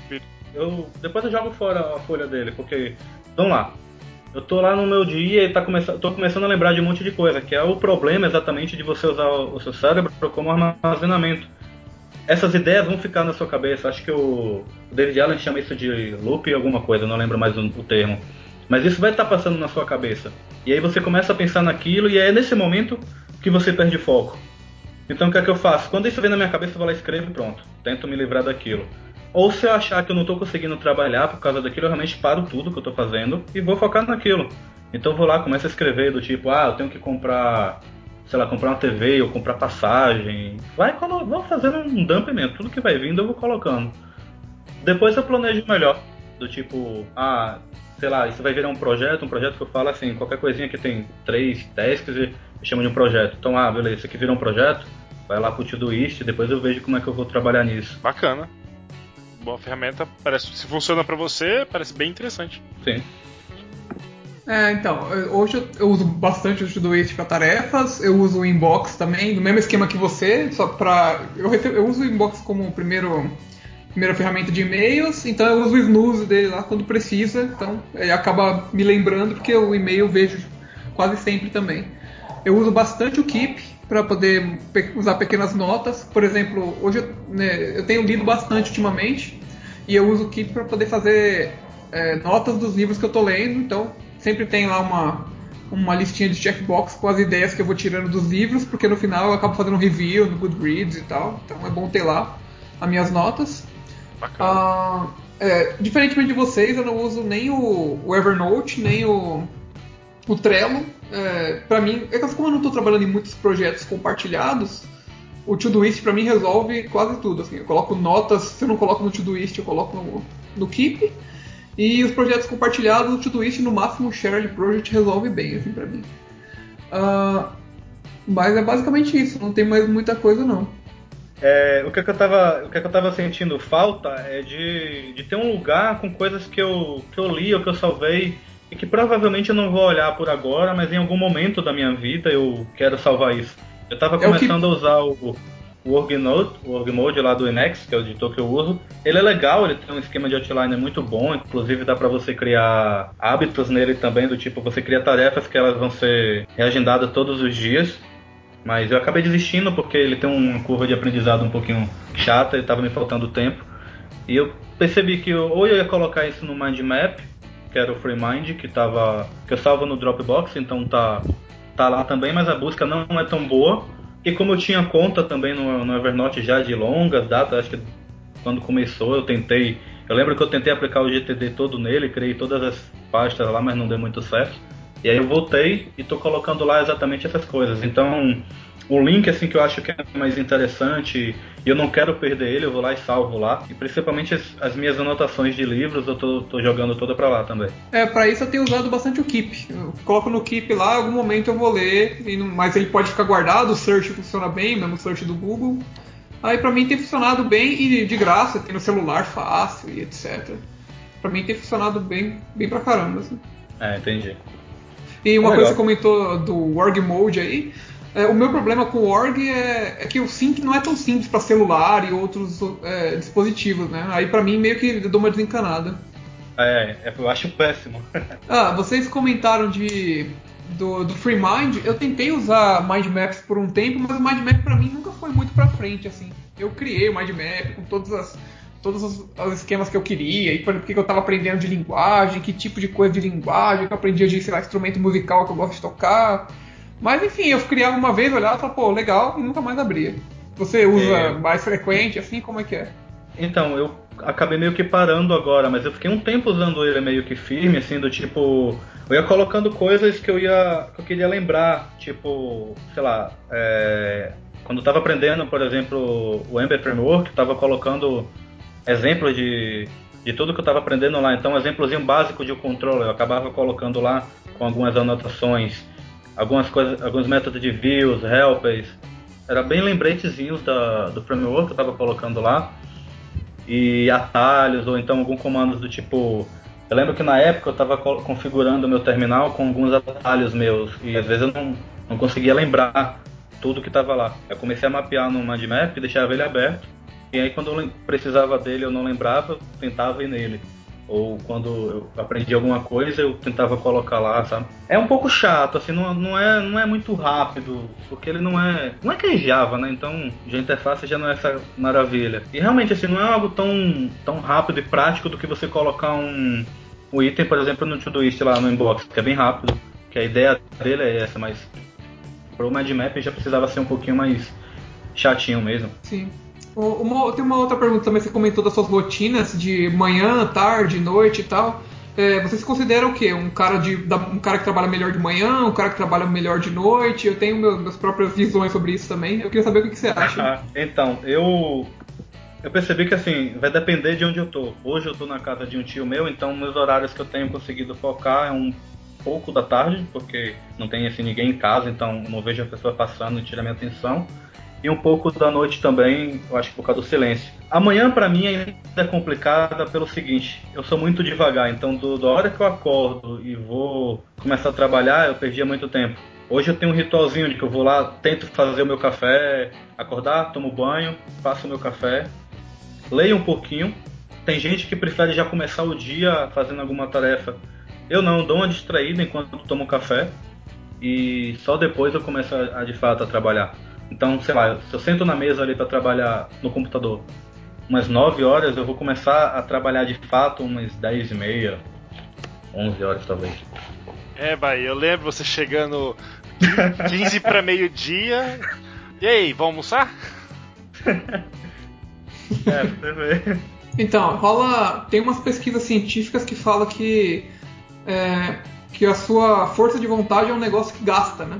[0.53, 2.95] Eu, depois eu jogo fora a folha dele, porque.
[3.35, 3.73] Vamos lá.
[4.33, 6.83] Eu tô lá no meu dia e tá começando, tô começando a lembrar de um
[6.83, 10.11] monte de coisa, que é o problema exatamente de você usar o, o seu cérebro
[10.31, 11.47] como armazenamento.
[12.27, 13.87] Essas ideias vão ficar na sua cabeça.
[13.87, 17.61] Acho que o David Allen chama isso de loop alguma coisa, não lembro mais o,
[17.61, 18.19] o termo.
[18.67, 20.31] Mas isso vai estar passando na sua cabeça.
[20.65, 22.99] E aí você começa a pensar naquilo e é nesse momento
[23.41, 24.37] que você perde foco.
[25.07, 25.89] Então o que é que eu faço?
[25.89, 27.63] Quando isso vem na minha cabeça, eu vou lá e escrevo e pronto.
[27.83, 28.87] Tento me livrar daquilo.
[29.31, 32.17] Ou se eu achar que eu não estou conseguindo trabalhar por causa daquilo, eu realmente
[32.17, 34.49] paro tudo que eu estou fazendo e vou focar naquilo.
[34.93, 37.81] Então eu vou lá, começo a escrever do tipo, ah, eu tenho que comprar,
[38.25, 40.57] sei lá, comprar uma TV ou comprar passagem.
[40.77, 42.55] Vai, vou fazendo um dump mesmo.
[42.55, 43.91] Tudo que vai vindo eu vou colocando.
[44.83, 45.99] Depois eu planejo melhor.
[46.39, 47.59] Do tipo, ah,
[47.99, 50.67] sei lá, isso vai virar um projeto, um projeto que eu falo assim, qualquer coisinha
[50.67, 52.33] que tem três tasks, eu
[52.63, 53.35] chamo de um projeto.
[53.39, 54.85] Então, ah, beleza, isso aqui virou um projeto,
[55.27, 57.99] vai lá pro Todoist, depois eu vejo como é que eu vou trabalhar nisso.
[58.01, 58.49] Bacana.
[59.43, 62.61] Boa ferramenta, parece, se funciona para você, parece bem interessante.
[62.83, 63.01] Sim.
[64.47, 69.35] É, então, hoje eu uso bastante o Todoist para tarefas, eu uso o Inbox também,
[69.35, 73.31] no mesmo esquema que você, só para eu, eu uso o Inbox como o primeiro
[73.95, 78.11] primeira ferramenta de e-mails, então eu uso o snooze dele lá quando precisa, então ele
[78.11, 80.37] acaba me lembrando porque o e-mail eu vejo
[80.93, 81.85] quase sempre também.
[82.43, 84.59] Eu uso bastante o Keep para poder
[84.97, 89.39] usar pequenas notas, por exemplo, hoje eu, né, eu tenho lido bastante ultimamente
[89.87, 91.53] e eu uso o Keep para poder fazer
[91.89, 95.33] é, notas dos livros que eu estou lendo, então sempre tem lá uma
[95.71, 98.95] uma listinha de checkbox com as ideias que eu vou tirando dos livros, porque no
[98.95, 102.37] final eu acabo fazendo um review no Goodreads e tal, então é bom ter lá
[102.79, 103.63] as minhas notas.
[104.39, 105.07] Ah,
[105.39, 109.43] é, diferentemente de vocês, eu não uso nem o, o Evernote, nem o,
[110.27, 110.85] o Trello.
[111.11, 114.83] É, para mim, é como eu não estou trabalhando em muitos projetos compartilhados,
[115.45, 117.41] o Todoist para mim resolve quase tudo.
[117.41, 121.11] Assim, eu coloco notas, se eu não coloco no Todoist, eu coloco no, no Keep.
[121.77, 125.85] E os projetos compartilhados, o Todoist, no máximo o Shared Project resolve bem, assim, para
[125.85, 126.01] mim.
[126.91, 127.49] Uh,
[128.27, 130.67] mas é basicamente isso, não tem mais muita coisa não.
[131.41, 134.09] É, o, que, é que, eu tava, o que, é que eu tava sentindo falta
[134.09, 137.69] é de, de ter um lugar com coisas que eu, que eu li ou que
[137.69, 138.37] eu salvei
[138.71, 141.93] e que provavelmente eu não vou olhar por agora, mas em algum momento da minha
[141.93, 143.55] vida eu quero salvar isso.
[143.89, 144.65] Eu tava é começando que...
[144.65, 145.35] a usar o,
[145.85, 148.79] o Orgmode, o Orgmode lá do Emacs, que é o editor que eu uso.
[149.05, 152.33] Ele é legal, ele tem um esquema de outline muito bom, inclusive dá para você
[152.33, 157.39] criar hábitos nele também, do tipo, você cria tarefas que elas vão ser reagendadas todos
[157.39, 157.99] os dias.
[158.65, 162.81] Mas eu acabei desistindo porque ele tem uma curva de aprendizado um pouquinho chata estava
[162.81, 163.63] me faltando tempo.
[164.27, 167.19] E eu percebi que eu, ou eu ia colocar isso no Mind Map,
[167.71, 171.21] que era o FreeMind, que, tava, que eu salvo no Dropbox, então tá,
[171.75, 173.85] tá lá também, mas a busca não é tão boa.
[174.25, 177.79] E como eu tinha conta também no, no Evernote já de longas datas, acho que
[178.41, 179.77] quando começou eu tentei.
[180.09, 183.61] Eu lembro que eu tentei aplicar o GTD todo nele, criei todas as pastas lá,
[183.61, 184.59] mas não deu muito certo.
[185.05, 187.83] E aí eu voltei e tô colocando lá exatamente essas coisas.
[187.83, 188.41] Então,
[188.89, 192.47] o link assim que eu acho que é mais interessante e eu não quero perder
[192.55, 193.61] ele, eu vou lá e salvo lá.
[193.69, 197.43] E principalmente as, as minhas anotações de livros eu tô, tô jogando toda para lá
[197.43, 197.69] também.
[197.91, 199.67] É, para isso eu tenho usado bastante o Keep.
[199.69, 202.23] Eu coloco no Keep lá, em algum momento eu vou ler,
[202.55, 205.77] mas ele pode ficar guardado, o search funciona bem, mesmo o search do Google.
[206.41, 210.55] Aí para mim tem funcionado bem e de graça, tem no celular fácil e etc.
[211.21, 213.19] Para mim tem funcionado bem, bem pra caramba.
[213.19, 213.39] Assim.
[213.79, 214.35] É, entendi.
[215.25, 217.73] E uma coisa que você comentou do Org Mode aí,
[218.13, 220.95] é, o meu problema com o Org é, é, que o sync não é tão
[220.95, 224.07] simples para celular e outros é, dispositivos, né?
[224.11, 225.97] Aí para mim meio que dou uma desencanada.
[226.57, 228.01] É, é eu acho péssimo.
[228.47, 230.29] ah, vocês comentaram de
[230.77, 234.45] do, do Free Mind, eu tentei usar Mind Maps por um tempo, mas o Mind
[234.45, 236.31] Map para mim nunca foi muito para frente assim.
[236.57, 238.37] Eu criei o Mind Map com todas as
[238.85, 242.39] todos os, os, esquemas que eu queria, e por que eu estava aprendendo de linguagem,
[242.39, 245.51] que tipo de coisa de linguagem, que eu aprendia de, sei lá, instrumento musical que
[245.51, 246.47] eu gosto de tocar.
[247.01, 250.13] Mas enfim, eu criava uma vez, olhava e falava, pô, legal, e nunca mais abria.
[250.55, 251.33] Você usa é...
[251.33, 252.89] mais frequente, assim, como é que é?
[253.39, 257.23] Então, eu acabei meio que parando agora, mas eu fiquei um tempo usando ele meio
[257.23, 258.77] que firme, assim, do tipo.
[259.09, 260.89] Eu ia colocando coisas que eu ia.
[260.93, 264.31] que eu queria lembrar, tipo, sei lá, é,
[264.63, 268.27] quando eu estava aprendendo, por exemplo, o Ember Framework, estava colocando
[268.87, 269.87] exemplos de,
[270.23, 271.33] de tudo que eu estava aprendendo lá.
[271.33, 274.25] Então, um exemplozinho básico de um controller, eu acabava colocando lá
[274.57, 275.83] com algumas anotações,
[276.35, 278.87] algumas coisas, alguns métodos de views, helpers.
[279.47, 282.71] Era bem lembretezinhos da, do framework que eu estava colocando lá.
[283.67, 286.47] E atalhos, ou então algum comandos do tipo.
[286.87, 291.17] Eu lembro que na época eu estava configurando meu terminal com alguns atalhos meus, e
[291.17, 291.75] às vezes eu não,
[292.07, 293.19] não conseguia lembrar
[293.59, 294.35] tudo que estava lá.
[294.47, 296.87] Eu comecei a mapear no Mindmap deixava ele aberto
[297.35, 300.59] e aí quando eu precisava dele eu não lembrava, tentava ir nele.
[301.07, 304.65] Ou quando eu aprendi alguma coisa, eu tentava colocar lá, sabe?
[304.89, 308.59] É um pouco chato, assim, não, não, é, não é muito rápido, porque ele não
[308.59, 308.93] é.
[309.03, 309.91] Não é que é Java, né?
[309.91, 312.41] Então a interface já não é essa maravilha.
[312.51, 316.13] E realmente, assim, não é algo tão, tão rápido e prático do que você colocar
[316.13, 316.65] um,
[317.13, 319.79] um item, por exemplo, no Todoist lá no inbox, que é bem rápido,
[320.09, 321.57] que a ideia dele é essa, mas
[322.57, 324.51] para o Map já precisava ser um pouquinho mais
[325.13, 325.89] chatinho mesmo.
[326.01, 326.29] Sim.
[326.75, 331.41] Uma, tem uma outra pergunta também, você comentou das suas rotinas de manhã, tarde, noite
[331.41, 331.81] e tal.
[332.17, 333.33] É, você se considera o quê?
[333.33, 336.59] Um cara, de, um cara que trabalha melhor de manhã, um cara que trabalha melhor
[336.59, 337.27] de noite?
[337.27, 339.41] Eu tenho meus, minhas próprias visões sobre isso também.
[339.41, 340.41] Eu queria saber o que, que você acha.
[340.41, 341.85] Ah, então, eu
[342.63, 344.73] eu percebi que assim, vai depender de onde eu tô.
[344.83, 347.47] Hoje eu tô na casa de um tio meu, então meus horários que eu tenho
[347.49, 348.73] conseguido focar é um
[349.25, 352.93] pouco da tarde, porque não tem assim ninguém em casa, então não vejo a pessoa
[352.93, 354.25] passando e tira minha atenção
[354.85, 357.51] e um pouco da noite também, eu acho que por causa do silêncio.
[357.71, 362.27] Amanhã para mim ainda é complicada pelo seguinte, eu sou muito devagar, então do, da
[362.27, 366.19] hora que eu acordo e vou começar a trabalhar, eu perdia muito tempo.
[366.47, 369.71] Hoje eu tenho um ritualzinho de que eu vou lá, tento fazer o meu café,
[369.97, 372.27] acordar, tomo banho, faço o meu café,
[373.11, 373.91] leio um pouquinho.
[374.45, 377.55] Tem gente que prefere já começar o dia fazendo alguma tarefa.
[378.09, 380.29] Eu não, dou uma distraída enquanto tomo café
[381.01, 383.75] e só depois eu começo a, a de fato a trabalhar.
[384.11, 387.21] Então, sei lá, se eu sento na mesa ali para trabalhar no computador
[387.89, 391.79] umas 9 horas, eu vou começar a trabalhar de fato umas 10 e meia,
[392.73, 393.53] 11 horas talvez.
[394.35, 396.15] É, Bahia, eu lembro você chegando
[397.09, 398.59] 15 para meio-dia.
[399.21, 400.13] E aí, vamos almoçar?
[401.05, 403.57] é, você vê.
[403.97, 405.07] Então, rola.
[405.09, 407.45] Tem umas pesquisas científicas que falam que.
[408.05, 408.55] É,
[408.93, 411.59] que a sua força de vontade é um negócio que gasta, né?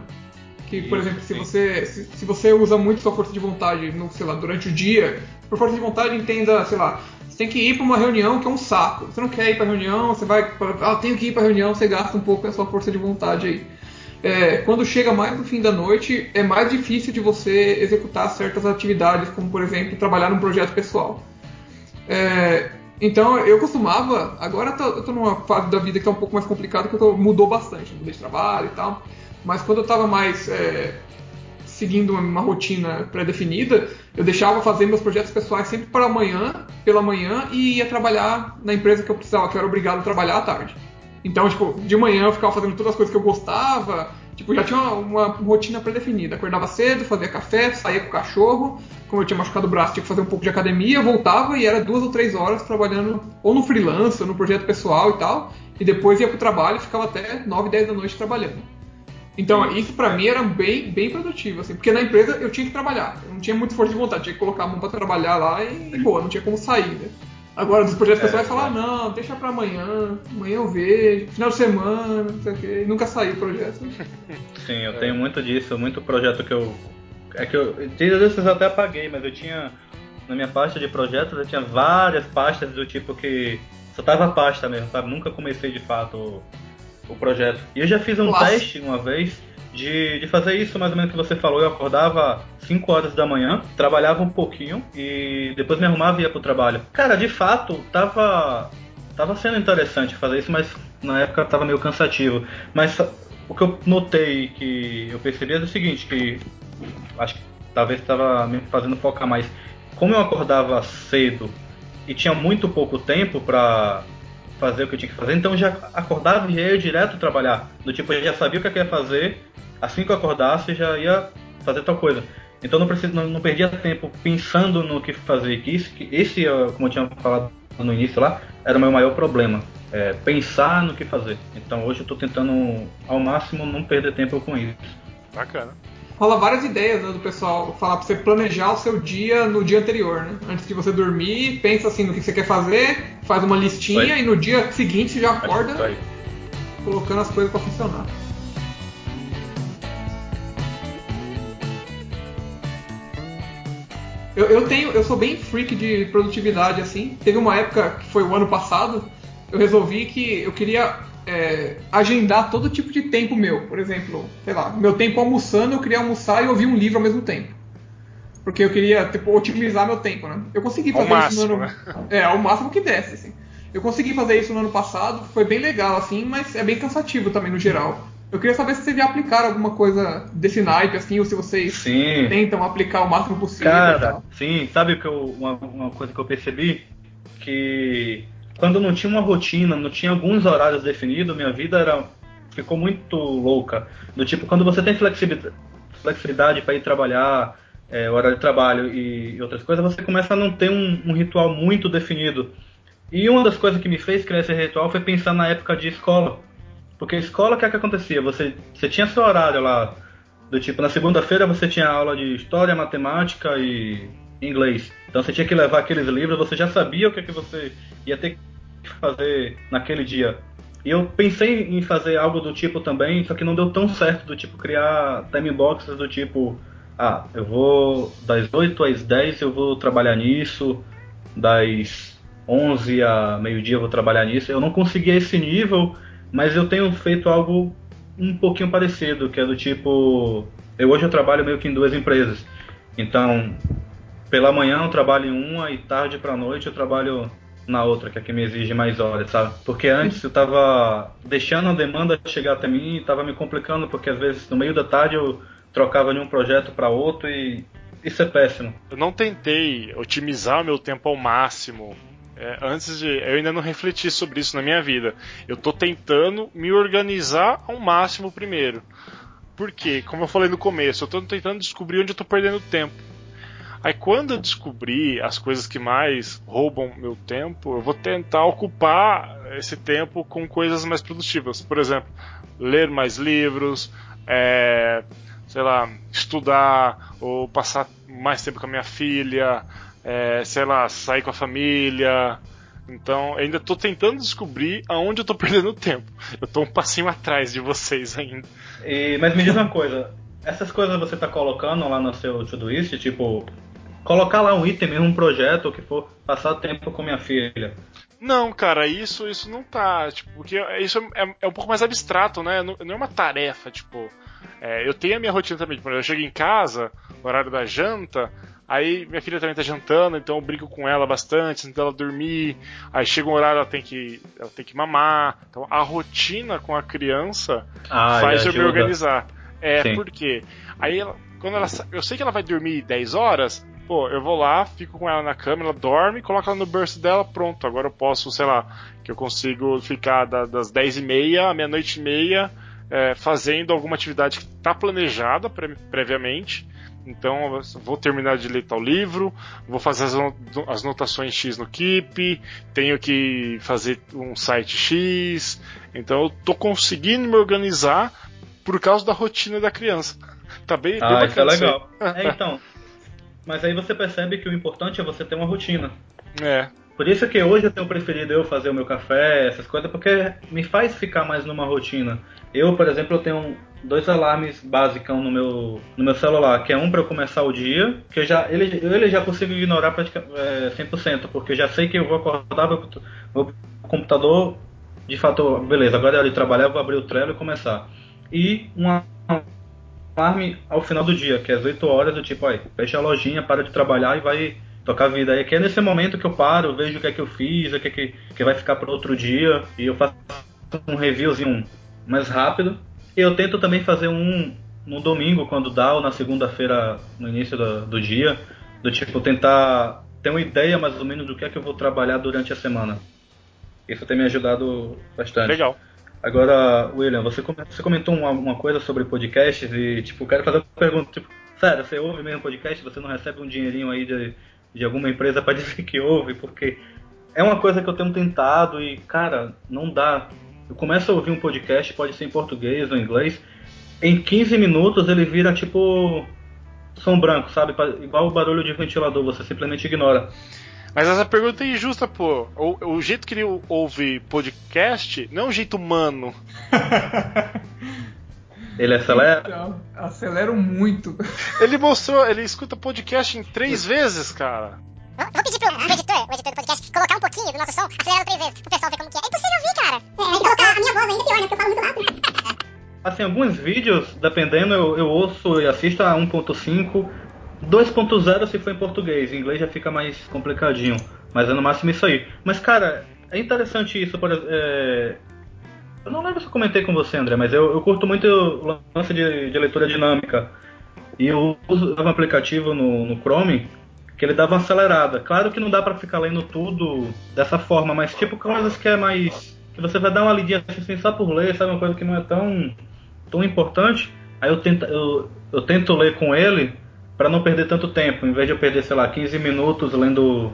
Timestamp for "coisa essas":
299.70-300.72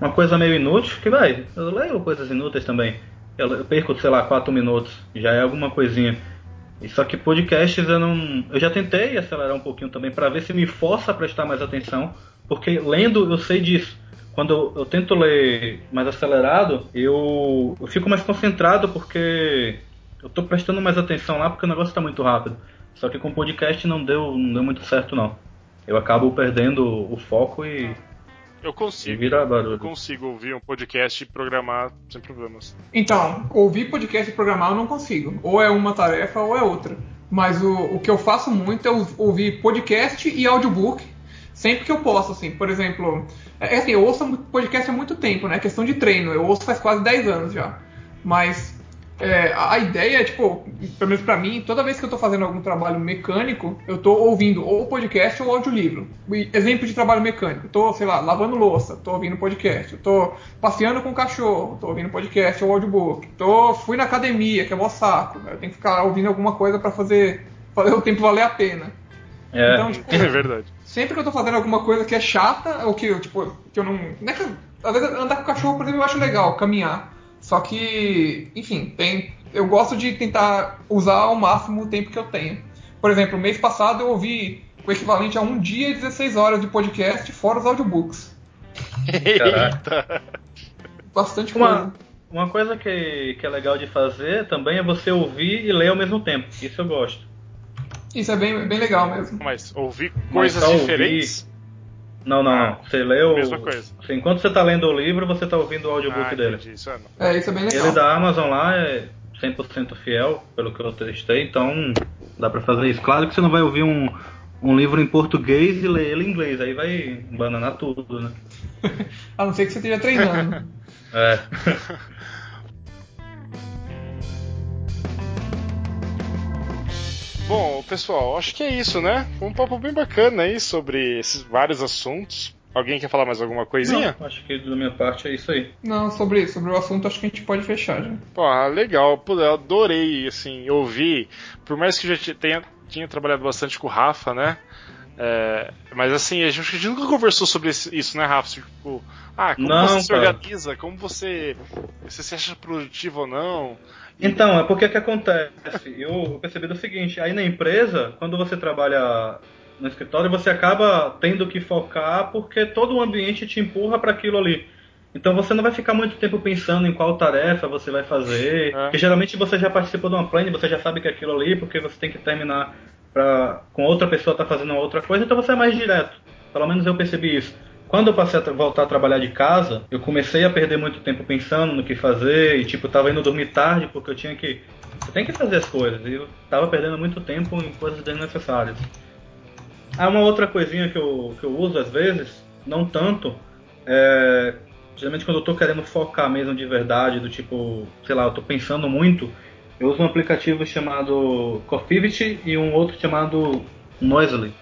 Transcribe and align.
uma 0.00 0.12
coisa 0.12 0.38
meio 0.38 0.54
inútil, 0.54 0.96
que 1.02 1.10
vai, 1.10 1.44
eu 1.56 1.70
leio 1.70 2.00
coisas 2.00 2.30
inúteis 2.30 2.64
também. 2.64 2.96
Eu, 3.36 3.52
eu 3.52 3.64
perco, 3.64 3.98
sei 4.00 4.10
lá, 4.10 4.22
4 4.22 4.52
minutos, 4.52 4.96
já 5.14 5.32
é 5.32 5.40
alguma 5.40 5.70
coisinha. 5.70 6.16
Só 6.88 7.04
que 7.04 7.16
podcasts 7.16 7.88
eu 7.88 7.98
não. 7.98 8.44
Eu 8.50 8.60
já 8.60 8.70
tentei 8.70 9.16
acelerar 9.16 9.54
um 9.54 9.60
pouquinho 9.60 9.90
também 9.90 10.10
para 10.10 10.28
ver 10.28 10.42
se 10.42 10.52
me 10.52 10.66
força 10.66 11.10
a 11.10 11.14
prestar 11.14 11.44
mais 11.44 11.62
atenção, 11.62 12.12
porque 12.48 12.78
lendo 12.78 13.30
eu 13.30 13.38
sei 13.38 13.60
disso. 13.60 13.98
Quando 14.34 14.52
eu, 14.52 14.72
eu 14.76 14.84
tento 14.84 15.14
ler 15.14 15.80
mais 15.92 16.08
acelerado, 16.08 16.86
eu, 16.92 17.76
eu, 17.80 17.86
fico 17.86 18.10
mais 18.10 18.22
concentrado 18.22 18.88
porque 18.88 19.78
eu 20.20 20.26
estou 20.26 20.44
prestando 20.44 20.80
mais 20.80 20.98
atenção 20.98 21.38
lá 21.38 21.48
porque 21.48 21.64
o 21.64 21.68
negócio 21.68 21.90
está 21.90 22.00
muito 22.00 22.22
rápido. 22.22 22.56
Só 22.94 23.08
que 23.08 23.18
com 23.18 23.32
podcast 23.32 23.86
não 23.86 24.04
deu, 24.04 24.36
não 24.36 24.54
deu 24.54 24.62
muito 24.62 24.84
certo 24.84 25.16
não. 25.16 25.36
Eu 25.86 25.96
acabo 25.96 26.30
perdendo 26.32 27.12
o 27.12 27.16
foco 27.16 27.64
e 27.64 27.94
eu 28.64 28.72
consigo. 28.72 29.22
Eu 29.22 29.78
consigo 29.78 30.26
ouvir 30.26 30.54
um 30.54 30.60
podcast 30.60 31.22
e 31.22 31.26
programar 31.26 31.92
sem 32.08 32.20
problemas. 32.20 32.74
Então, 32.94 33.46
ouvir 33.50 33.90
podcast 33.90 34.30
e 34.30 34.34
programar 34.34 34.70
eu 34.70 34.76
não 34.76 34.86
consigo. 34.86 35.38
Ou 35.42 35.60
é 35.60 35.68
uma 35.68 35.92
tarefa 35.92 36.40
ou 36.40 36.56
é 36.56 36.62
outra. 36.62 36.96
Mas 37.30 37.62
o, 37.62 37.74
o 37.74 38.00
que 38.00 38.10
eu 38.10 38.16
faço 38.16 38.50
muito 38.50 38.88
é 38.88 38.90
ouvir 39.18 39.60
podcast 39.60 40.26
e 40.28 40.46
audiobook 40.46 41.04
sempre 41.52 41.84
que 41.84 41.92
eu 41.92 42.00
posso, 42.00 42.32
assim. 42.32 42.52
Por 42.52 42.70
exemplo, 42.70 43.26
é, 43.60 43.74
é 43.74 43.78
assim, 43.78 43.90
eu 43.90 44.02
ouço 44.02 44.26
podcast 44.50 44.88
há 44.88 44.92
muito 44.92 45.14
tempo, 45.14 45.46
né? 45.46 45.56
É 45.56 45.58
questão 45.58 45.84
de 45.84 45.94
treino. 45.94 46.32
Eu 46.32 46.46
ouço 46.46 46.64
faz 46.64 46.80
quase 46.80 47.04
10 47.04 47.28
anos 47.28 47.52
já. 47.52 47.78
Mas 48.24 48.73
é, 49.20 49.54
a 49.56 49.78
ideia 49.78 50.20
é, 50.20 50.24
tipo, 50.24 50.64
pelo 50.98 51.10
menos 51.10 51.24
pra 51.24 51.36
mim, 51.36 51.62
toda 51.64 51.84
vez 51.84 52.00
que 52.00 52.04
eu 52.04 52.10
tô 52.10 52.18
fazendo 52.18 52.44
algum 52.44 52.60
trabalho 52.60 52.98
mecânico, 52.98 53.78
eu 53.86 53.98
tô 53.98 54.12
ouvindo 54.12 54.66
ou 54.66 54.86
podcast 54.86 55.40
ou 55.40 55.54
audiolivro. 55.54 56.08
Exemplo 56.52 56.86
de 56.86 56.92
trabalho 56.92 57.20
mecânico, 57.20 57.68
tô, 57.68 57.92
sei 57.92 58.06
lá, 58.06 58.20
lavando 58.20 58.56
louça, 58.56 58.96
tô 58.96 59.12
ouvindo 59.12 59.36
podcast. 59.36 59.92
Eu 59.92 59.98
tô 60.00 60.32
passeando 60.60 61.00
com 61.00 61.10
o 61.10 61.14
cachorro, 61.14 61.78
tô 61.80 61.88
ouvindo 61.88 62.08
podcast 62.08 62.64
ou 62.64 62.72
audiobook. 62.72 63.28
Tô, 63.38 63.74
fui 63.74 63.96
na 63.96 64.04
academia, 64.04 64.64
que 64.64 64.72
é 64.72 64.76
mó 64.76 64.88
saco. 64.88 65.40
Eu 65.46 65.58
tenho 65.58 65.70
que 65.70 65.76
ficar 65.76 66.02
ouvindo 66.02 66.26
alguma 66.26 66.52
coisa 66.52 66.78
para 66.80 66.90
fazer, 66.90 67.46
fazer 67.72 67.94
o 67.94 68.02
tempo 68.02 68.20
valer 68.20 68.42
a 68.42 68.50
pena. 68.50 68.92
É, 69.52 69.74
então, 69.74 69.92
tipo, 69.92 70.12
é 70.12 70.18
verdade. 70.18 70.66
Sempre 70.84 71.14
que 71.14 71.20
eu 71.20 71.24
tô 71.24 71.30
fazendo 71.30 71.54
alguma 71.54 71.84
coisa 71.84 72.04
que 72.04 72.16
é 72.16 72.20
chata, 72.20 72.84
ou 72.84 72.94
que, 72.94 73.16
tipo, 73.20 73.56
que 73.72 73.78
eu 73.78 73.84
não. 73.84 73.92
não 73.92 74.32
é 74.32 74.32
que, 74.32 74.44
às 74.82 74.92
vezes 74.92 75.08
andar 75.10 75.36
com 75.36 75.42
o 75.42 75.46
cachorro, 75.46 75.76
por 75.76 75.84
exemplo, 75.84 76.00
eu 76.00 76.04
acho 76.04 76.18
legal, 76.18 76.56
caminhar. 76.56 77.13
Só 77.44 77.60
que, 77.60 78.50
enfim, 78.56 78.94
tem, 78.96 79.34
eu 79.52 79.68
gosto 79.68 79.94
de 79.98 80.14
tentar 80.14 80.82
usar 80.88 81.16
ao 81.16 81.36
máximo 81.36 81.82
o 81.82 81.86
tempo 81.86 82.10
que 82.10 82.18
eu 82.18 82.24
tenho. 82.24 82.64
Por 83.02 83.10
exemplo, 83.10 83.38
mês 83.38 83.58
passado 83.58 84.02
eu 84.02 84.08
ouvi 84.08 84.64
o 84.86 84.90
equivalente 84.90 85.36
a 85.36 85.42
um 85.42 85.58
dia 85.58 85.90
e 85.90 85.94
16 85.94 86.36
horas 86.36 86.62
de 86.62 86.68
podcast, 86.68 87.30
fora 87.32 87.58
os 87.58 87.66
audiobooks. 87.66 88.34
Eita! 89.06 90.22
Bastante 91.14 91.54
uma, 91.54 91.68
coisa. 91.68 91.92
Uma 92.30 92.48
coisa 92.48 92.76
que, 92.78 93.36
que 93.38 93.44
é 93.44 93.48
legal 93.50 93.76
de 93.76 93.88
fazer 93.88 94.48
também 94.48 94.78
é 94.78 94.82
você 94.82 95.10
ouvir 95.10 95.66
e 95.66 95.70
ler 95.70 95.88
ao 95.88 95.96
mesmo 95.96 96.20
tempo. 96.20 96.48
Isso 96.62 96.80
eu 96.80 96.88
gosto. 96.88 97.28
Isso 98.14 98.32
é 98.32 98.36
bem, 98.36 98.66
bem 98.66 98.78
legal 98.78 99.10
mesmo. 99.10 99.38
Mas 99.44 99.70
ouvir 99.76 100.14
coisas 100.32 100.66
Mas 100.66 100.80
diferentes? 100.80 101.42
Ouvir 101.42 101.53
não, 102.24 102.42
não, 102.42 102.50
ah, 102.50 102.70
não. 102.70 102.84
Você 102.84 103.02
leu. 103.02 103.34
Mesma 103.34 103.58
coisa. 103.58 103.92
Enquanto 104.08 104.40
você 104.40 104.48
está 104.48 104.62
lendo 104.62 104.86
o 104.86 104.98
livro, 104.98 105.26
você 105.26 105.44
está 105.44 105.56
ouvindo 105.56 105.88
o 105.88 105.90
audiobook 105.90 106.26
ah, 106.32 106.34
dele. 106.34 106.58
Isso 106.64 106.90
é, 106.90 106.98
é, 107.18 107.38
isso 107.38 107.50
é 107.50 107.52
bem 107.52 107.64
legal. 107.64 107.86
Ele 107.86 107.94
da 107.94 108.14
Amazon 108.14 108.50
lá 108.50 108.76
é 108.76 109.08
100% 109.42 109.94
fiel, 109.96 110.44
pelo 110.56 110.72
que 110.72 110.80
eu 110.80 110.92
testei, 110.92 111.42
então 111.42 111.92
dá 112.38 112.48
para 112.48 112.60
fazer 112.60 112.88
isso. 112.88 113.00
Claro 113.00 113.28
que 113.28 113.34
você 113.34 113.40
não 113.40 113.50
vai 113.50 113.62
ouvir 113.62 113.82
um, 113.82 114.08
um 114.62 114.76
livro 114.76 115.00
em 115.00 115.06
português 115.06 115.82
e 115.82 115.88
ler 115.88 116.06
ele 116.06 116.24
em 116.24 116.30
inglês, 116.30 116.60
aí 116.60 116.72
vai 116.72 117.24
bananar 117.30 117.76
tudo, 117.76 118.20
né? 118.20 118.30
A 119.36 119.44
não 119.44 119.52
ser 119.52 119.66
que 119.66 119.72
você 119.72 119.78
esteja 119.78 119.98
treinando. 119.98 120.66
é. 121.12 121.38
Bom, 127.46 127.82
pessoal, 127.82 128.38
acho 128.38 128.54
que 128.54 128.62
é 128.62 128.70
isso, 128.70 129.02
né? 129.02 129.26
Foi 129.38 129.48
um 129.48 129.52
papo 129.52 129.78
bem 129.78 129.92
bacana 129.92 130.44
aí 130.44 130.58
sobre 130.58 131.18
esses 131.18 131.42
vários 131.42 131.82
assuntos. 131.82 132.54
Alguém 132.74 132.98
quer 132.98 133.08
falar 133.08 133.26
mais 133.26 133.40
alguma 133.40 133.66
coisinha? 133.66 134.16
Não, 134.18 134.26
acho 134.26 134.42
que 134.44 134.58
da 134.58 134.74
minha 134.74 134.90
parte 134.90 135.28
é 135.28 135.34
isso 135.34 135.52
aí. 135.52 135.72
Não, 135.82 136.10
sobre, 136.10 136.48
sobre 136.48 136.72
o 136.72 136.76
assunto 136.76 137.06
acho 137.06 137.20
que 137.20 137.26
a 137.26 137.28
gente 137.28 137.42
pode 137.42 137.62
fechar 137.62 138.02
já. 138.02 138.10
Pô, 138.32 138.68
legal. 138.68 139.18
Pô, 139.18 139.38
eu 139.38 139.54
adorei, 139.54 140.26
assim, 140.26 140.68
ouvir. 140.70 141.28
Por 141.64 141.76
mais 141.76 141.98
que 141.98 142.08
eu 142.08 142.14
já 142.16 142.34
tenha, 142.34 142.62
tinha 142.88 143.06
trabalhado 143.06 143.44
bastante 143.44 143.78
com 143.78 143.86
o 143.86 143.90
Rafa, 143.90 144.34
né? 144.34 144.58
É, 145.16 145.72
mas 145.94 146.12
assim, 146.12 146.42
a 146.42 146.50
gente, 146.50 146.68
a 146.68 146.72
gente, 146.72 146.88
nunca 146.88 147.06
conversou 147.06 147.46
sobre 147.46 147.68
isso, 147.70 148.16
né, 148.16 148.24
Rafa? 148.24 148.48
Tipo, 148.48 149.04
ah, 149.36 149.54
como 149.54 149.68
não, 149.68 149.86
você 149.86 150.00
se 150.00 150.08
cara. 150.08 150.28
organiza, 150.28 150.76
como 150.76 150.96
você, 150.96 151.56
você 152.02 152.22
se 152.22 152.34
acha 152.34 152.56
produtivo 152.56 153.20
ou 153.20 153.26
não. 153.26 153.78
Então, 154.20 154.58
é 154.58 154.64
porque 154.64 154.88
que 154.88 154.96
acontece? 154.96 155.52
Eu 155.98 156.38
percebi 156.40 156.66
o 156.66 156.76
seguinte, 156.76 157.20
aí 157.20 157.32
na 157.32 157.42
empresa, 157.42 158.14
quando 158.18 158.36
você 158.36 158.56
trabalha 158.56 159.38
no 159.80 159.88
escritório, 159.88 160.30
você 160.30 160.50
acaba 160.50 161.16
tendo 161.20 161.46
que 161.46 161.60
focar 161.60 162.30
porque 162.30 162.64
todo 162.64 162.94
o 162.94 163.02
ambiente 163.02 163.46
te 163.46 163.60
empurra 163.60 163.98
para 163.98 164.12
aquilo 164.12 164.38
ali. 164.38 164.66
Então 165.14 165.34
você 165.34 165.54
não 165.54 165.62
vai 165.62 165.72
ficar 165.72 165.94
muito 165.94 166.16
tempo 166.16 166.40
pensando 166.40 166.86
em 166.86 166.92
qual 166.92 167.16
tarefa 167.16 167.68
você 167.68 167.90
vai 167.90 168.02
fazer. 168.02 168.74
É. 168.74 168.82
Porque 168.82 168.98
geralmente 168.98 169.36
você 169.36 169.58
já 169.58 169.70
participou 169.70 170.10
de 170.10 170.16
uma 170.16 170.26
plane, 170.26 170.50
você 170.50 170.68
já 170.68 170.80
sabe 170.80 171.00
que 171.00 171.08
é 171.08 171.10
aquilo 171.10 171.32
ali, 171.32 171.54
porque 171.56 171.78
você 171.80 171.96
tem 171.98 172.10
que 172.10 172.18
terminar 172.18 172.74
pra, 173.12 173.62
com 173.72 173.84
outra 173.84 174.08
pessoa 174.08 174.36
tá 174.36 174.44
fazendo 174.44 174.74
outra 174.74 175.00
coisa, 175.00 175.24
então 175.24 175.36
você 175.36 175.52
é 175.52 175.56
mais 175.56 175.76
direto. 175.76 176.20
Pelo 176.52 176.66
menos 176.66 176.84
eu 176.84 176.96
percebi 176.96 177.36
isso. 177.36 177.56
Quando 177.88 178.08
eu 178.08 178.14
passei 178.14 178.40
a 178.40 178.52
voltar 178.52 178.82
a 178.82 178.86
trabalhar 178.86 179.18
de 179.18 179.28
casa, 179.28 179.82
eu 179.90 180.00
comecei 180.00 180.44
a 180.44 180.50
perder 180.50 180.76
muito 180.76 181.00
tempo 181.00 181.22
pensando 181.24 181.72
no 181.72 181.84
que 181.84 181.94
fazer 181.94 182.58
e 182.58 182.64
tipo, 182.64 182.88
tava 182.88 183.10
indo 183.10 183.22
dormir 183.22 183.52
tarde 183.52 183.88
porque 183.92 184.10
eu 184.10 184.14
tinha 184.14 184.34
que 184.34 184.62
você 185.04 185.12
tem 185.12 185.24
que 185.24 185.32
fazer 185.32 185.56
as 185.56 185.66
coisas 185.66 186.04
e 186.06 186.14
eu 186.14 186.26
tava 186.48 186.66
perdendo 186.68 186.96
muito 186.96 187.20
tempo 187.20 187.60
em 187.60 187.72
coisas 187.72 188.02
desnecessárias. 188.02 188.78
Há 189.98 190.08
uma 190.08 190.20
outra 190.20 190.46
coisinha 190.46 190.88
que 190.88 190.96
eu, 190.96 191.36
que 191.38 191.44
eu 191.44 191.56
uso 191.56 191.78
às 191.78 191.90
vezes, 191.90 192.42
não 192.66 192.86
tanto, 192.86 193.34
é, 193.86 194.54
geralmente 194.96 195.24
quando 195.24 195.38
eu 195.38 195.44
tô 195.44 195.54
querendo 195.54 195.82
focar 195.82 196.30
mesmo 196.30 196.54
de 196.54 196.64
verdade, 196.66 197.20
do 197.20 197.28
tipo, 197.28 197.86
sei 198.06 198.14
lá, 198.14 198.24
eu 198.24 198.30
tô 198.32 198.42
pensando 198.42 198.88
muito, 198.88 199.30
eu 199.78 199.90
uso 199.90 200.02
um 200.02 200.06
aplicativo 200.06 200.64
chamado 200.64 201.60
Coffivity 201.66 202.40
e 202.44 202.56
um 202.56 202.72
outro 202.72 202.98
chamado 202.98 203.62
Noisely. 204.00 204.52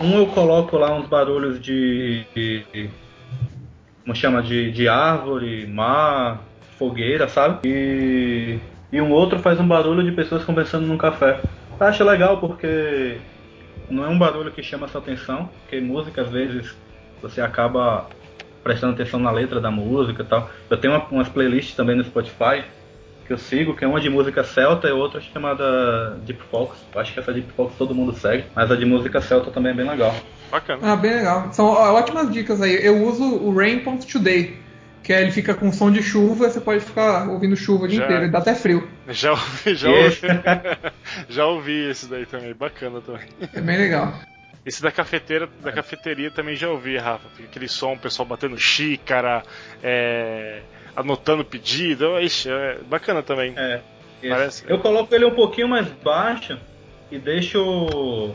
Um 0.00 0.18
eu 0.18 0.26
coloco 0.26 0.76
lá 0.76 0.94
uns 0.94 1.06
barulhos 1.06 1.60
de, 1.60 2.24
como 4.02 4.14
chama 4.14 4.42
de, 4.42 4.72
de 4.72 4.88
árvore, 4.88 5.66
mar, 5.66 6.42
fogueira, 6.78 7.28
sabe? 7.28 7.60
E, 7.64 8.58
e 8.92 9.00
um 9.00 9.12
outro 9.12 9.38
faz 9.38 9.60
um 9.60 9.66
barulho 9.66 10.02
de 10.02 10.12
pessoas 10.12 10.44
conversando 10.44 10.86
num 10.86 10.98
café. 10.98 11.40
Eu 11.78 11.86
acho 11.86 12.04
legal 12.04 12.38
porque 12.38 13.18
não 13.88 14.04
é 14.04 14.08
um 14.08 14.18
barulho 14.18 14.50
que 14.50 14.62
chama 14.62 14.88
sua 14.88 15.00
atenção, 15.00 15.48
porque 15.60 15.80
música 15.80 16.22
às 16.22 16.30
vezes 16.30 16.76
você 17.22 17.40
acaba 17.40 18.06
prestando 18.62 18.94
atenção 18.94 19.20
na 19.20 19.30
letra 19.30 19.60
da 19.60 19.70
música 19.70 20.22
e 20.22 20.26
tal. 20.26 20.50
Eu 20.68 20.76
tenho 20.76 20.94
uma, 20.94 21.04
umas 21.10 21.28
playlists 21.28 21.76
também 21.76 21.96
no 21.96 22.04
Spotify 22.04 22.64
que 23.26 23.32
eu 23.32 23.38
sigo, 23.38 23.74
que 23.74 23.84
é 23.84 23.88
uma 23.88 24.00
de 24.00 24.10
música 24.10 24.44
celta 24.44 24.88
e 24.88 24.92
outra 24.92 25.20
chamada 25.20 26.18
Deep 26.24 26.42
Fox. 26.50 26.78
Eu 26.94 27.00
acho 27.00 27.12
que 27.12 27.20
essa 27.20 27.32
Deep 27.32 27.52
Fox 27.52 27.74
todo 27.76 27.94
mundo 27.94 28.14
segue, 28.14 28.44
mas 28.54 28.70
a 28.70 28.76
de 28.76 28.84
música 28.84 29.20
celta 29.20 29.50
também 29.50 29.72
é 29.72 29.74
bem 29.74 29.88
legal. 29.88 30.14
Bacana. 30.50 30.92
Ah, 30.92 30.96
bem 30.96 31.14
legal. 31.14 31.52
São 31.52 31.66
ótimas 31.66 32.30
dicas 32.30 32.60
aí. 32.60 32.84
Eu 32.84 33.02
uso 33.04 33.24
o 33.24 33.54
Rain.today, 33.56 34.56
que 35.02 35.12
é, 35.12 35.22
ele 35.22 35.32
fica 35.32 35.54
com 35.54 35.72
som 35.72 35.90
de 35.90 36.02
chuva, 36.02 36.48
você 36.48 36.60
pode 36.60 36.84
ficar 36.84 37.28
ouvindo 37.28 37.56
chuva 37.56 37.84
o 37.84 37.88
dia 37.88 37.98
já, 37.98 38.04
inteiro, 38.04 38.30
dá 38.30 38.38
até 38.38 38.54
frio. 38.54 38.88
Já 39.08 39.32
ouvi, 39.32 39.74
já 39.74 39.88
ouvi. 39.90 40.20
já 41.28 41.46
ouvi 41.46 41.90
esse 41.90 42.06
daí 42.06 42.26
também, 42.26 42.54
bacana 42.54 43.00
também. 43.00 43.26
É 43.52 43.60
bem 43.60 43.78
legal. 43.78 44.14
Esse 44.64 44.82
da 44.82 44.90
cafeteira, 44.90 45.46
da 45.62 45.70
cafeteria 45.70 46.30
também 46.30 46.56
já 46.56 46.70
ouvi, 46.70 46.96
Rafa. 46.96 47.28
Aquele 47.38 47.68
som, 47.68 47.92
o 47.92 47.98
pessoal 47.98 48.26
batendo 48.26 48.58
xícara, 48.58 49.42
é, 49.82 50.62
anotando 50.96 51.44
pedido. 51.44 52.18
Ixi, 52.20 52.50
é 52.50 52.78
bacana 52.86 53.22
também. 53.22 53.54
É. 53.56 53.80
Parece... 54.28 54.64
Eu 54.68 54.78
coloco 54.78 55.14
ele 55.14 55.24
um 55.24 55.34
pouquinho 55.34 55.68
mais 55.68 55.86
baixo 55.86 56.58
e 57.10 57.18
deixo 57.18 58.34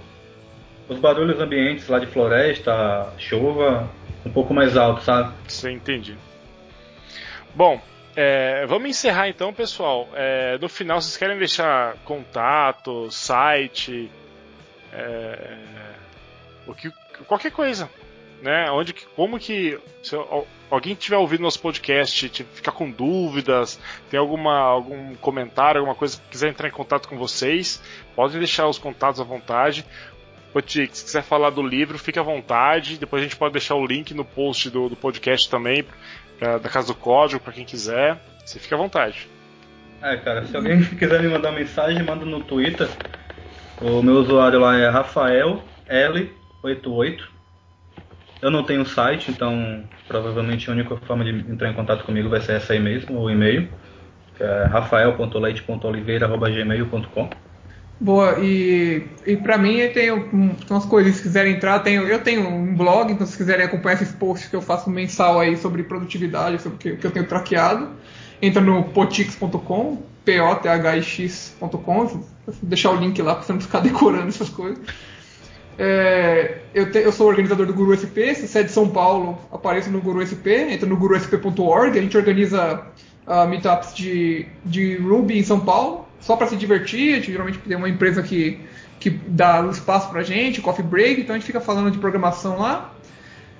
os 0.87 0.99
barulhos 0.99 1.39
ambientes 1.39 1.87
lá 1.87 1.99
de 1.99 2.07
floresta, 2.07 3.11
chuva, 3.17 3.89
um 4.25 4.29
pouco 4.29 4.53
mais 4.53 4.77
alto, 4.77 5.03
sabe? 5.03 5.33
Sim, 5.47 5.73
entendi. 5.73 6.15
Bom, 7.55 7.81
é, 8.15 8.65
vamos 8.67 8.89
encerrar 8.89 9.29
então, 9.29 9.53
pessoal. 9.53 10.07
É, 10.13 10.57
no 10.59 10.69
final, 10.69 11.01
vocês 11.01 11.17
querem 11.17 11.37
deixar 11.37 11.95
contato, 12.05 13.09
site, 13.11 14.11
é, 14.93 15.57
o 16.67 16.73
que, 16.73 16.91
qualquer 17.27 17.51
coisa, 17.51 17.89
né? 18.41 18.69
Onde, 18.71 18.93
como 18.93 19.39
que 19.39 19.79
se 20.03 20.15
alguém 20.69 20.95
tiver 20.95 21.17
ouvido 21.17 21.41
nosso 21.41 21.59
podcast, 21.59 22.29
ficar 22.53 22.71
com 22.71 22.89
dúvidas, 22.89 23.79
tem 24.09 24.19
alguma 24.19 24.57
algum 24.57 25.15
comentário, 25.15 25.79
alguma 25.79 25.95
coisa 25.95 26.17
que 26.17 26.29
quiser 26.29 26.49
entrar 26.49 26.67
em 26.67 26.71
contato 26.71 27.07
com 27.07 27.17
vocês, 27.17 27.81
podem 28.15 28.37
deixar 28.37 28.67
os 28.67 28.77
contatos 28.77 29.19
à 29.19 29.23
vontade. 29.23 29.85
Se 30.65 30.87
quiser 30.87 31.21
falar 31.21 31.51
do 31.51 31.61
livro, 31.61 31.99
fique 31.99 32.17
à 32.17 32.23
vontade. 32.23 32.97
Depois 32.97 33.21
a 33.21 33.23
gente 33.23 33.35
pode 33.35 33.53
deixar 33.53 33.75
o 33.75 33.85
link 33.85 34.15
no 34.15 34.25
post 34.25 34.69
do, 34.71 34.89
do 34.89 34.95
podcast 34.95 35.47
também, 35.47 35.85
pra, 36.39 36.57
da 36.57 36.67
Casa 36.67 36.87
do 36.87 36.95
Código, 36.95 37.39
para 37.39 37.53
quem 37.53 37.63
quiser. 37.63 38.19
Você 38.43 38.57
fica 38.57 38.75
à 38.75 38.77
vontade. 38.77 39.29
É, 40.01 40.17
cara, 40.17 40.45
se 40.47 40.55
alguém 40.55 40.83
quiser 40.83 41.21
me 41.21 41.29
mandar 41.29 41.51
mensagem, 41.51 42.01
manda 42.03 42.25
no 42.25 42.43
Twitter. 42.43 42.89
O 43.79 44.01
meu 44.01 44.15
usuário 44.15 44.59
lá 44.59 44.77
é 44.77 44.89
Rafael 44.89 45.63
L88. 45.87 47.38
Eu 48.41 48.49
não 48.49 48.63
tenho 48.63 48.85
site, 48.85 49.29
então 49.31 49.83
provavelmente 50.07 50.69
a 50.69 50.73
única 50.73 50.95
forma 50.97 51.25
de 51.25 51.31
entrar 51.31 51.69
em 51.69 51.73
contato 51.73 52.05
comigo 52.05 52.29
vai 52.29 52.39
ser 52.41 52.53
essa 52.53 52.71
aí 52.73 52.79
mesmo, 52.79 53.19
o 53.19 53.29
e-mail, 53.29 53.67
que 54.37 54.43
é 54.43 54.63
rafael.leite.oliveira.gmail.com. 54.65 57.29
Boa, 58.01 58.39
e, 58.39 59.05
e 59.27 59.35
para 59.35 59.57
mim 59.57 59.75
eu 59.75 59.91
tenho 59.91 60.29
umas 60.69 60.85
coisas, 60.85 61.17
se 61.17 61.23
quiserem 61.23 61.55
entrar, 61.55 61.79
tenho, 61.79 62.03
eu 62.03 62.23
tenho 62.23 62.47
um 62.47 62.73
blog, 62.73 63.11
então 63.11 63.27
se 63.27 63.35
quiserem 63.35 63.65
acompanhar 63.65 63.95
esses 63.95 64.15
posts 64.15 64.49
que 64.49 64.55
eu 64.55 64.61
faço 64.61 64.89
mensal 64.89 65.37
aí 65.37 65.57
sobre 65.57 65.83
produtividade, 65.83 66.61
sobre 66.61 66.77
o 66.77 66.79
que, 66.79 66.95
que 66.95 67.05
eu 67.05 67.11
tenho 67.11 67.27
traqueado, 67.27 67.89
entra 68.41 68.61
no 68.61 68.85
potix.com, 68.85 70.01
p-o-t-h-i-x.com, 70.23 72.07
vou 72.07 72.25
deixar 72.61 72.91
o 72.91 72.95
link 72.95 73.21
lá 73.21 73.35
para 73.35 73.43
você 73.43 73.51
não 73.51 73.59
ficar 73.59 73.81
decorando 73.83 74.29
essas 74.29 74.49
coisas. 74.49 74.79
É, 75.77 76.59
eu, 76.73 76.91
te, 76.91 76.99
eu, 76.99 77.11
sou 77.11 77.27
organizador 77.27 77.65
do 77.65 77.73
Guru 77.73 77.95
SP, 77.95 78.35
se 78.35 78.47
você 78.47 78.59
é 78.59 78.63
de 78.63 78.71
São 78.71 78.89
Paulo, 78.89 79.37
apareça 79.51 79.89
no 79.89 80.01
Guru 80.01 80.25
SP, 80.25 80.71
entra 80.71 80.87
no 80.87 80.97
gurusp.org, 80.97 81.97
a 81.97 82.01
gente 82.01 82.17
organiza 82.17 82.85
uh, 83.25 83.47
meetups 83.47 83.93
de, 83.93 84.45
de 84.65 84.97
Ruby 84.97 85.39
em 85.39 85.43
São 85.43 85.59
Paulo, 85.59 86.05
só 86.19 86.35
para 86.35 86.47
se 86.47 86.57
divertir. 86.57 87.13
A 87.13 87.15
gente 87.17 87.31
geralmente 87.31 87.59
tem 87.59 87.77
uma 87.77 87.87
empresa 87.87 88.21
que, 88.21 88.59
que 88.99 89.09
dá 89.09 89.65
espaço 89.71 90.09
para 90.09 90.19
a 90.19 90.23
gente, 90.23 90.59
coffee 90.61 90.83
break, 90.83 91.21
então 91.21 91.33
a 91.35 91.37
gente 91.37 91.47
fica 91.47 91.61
falando 91.61 91.91
de 91.91 91.97
programação 91.97 92.59
lá. 92.59 92.93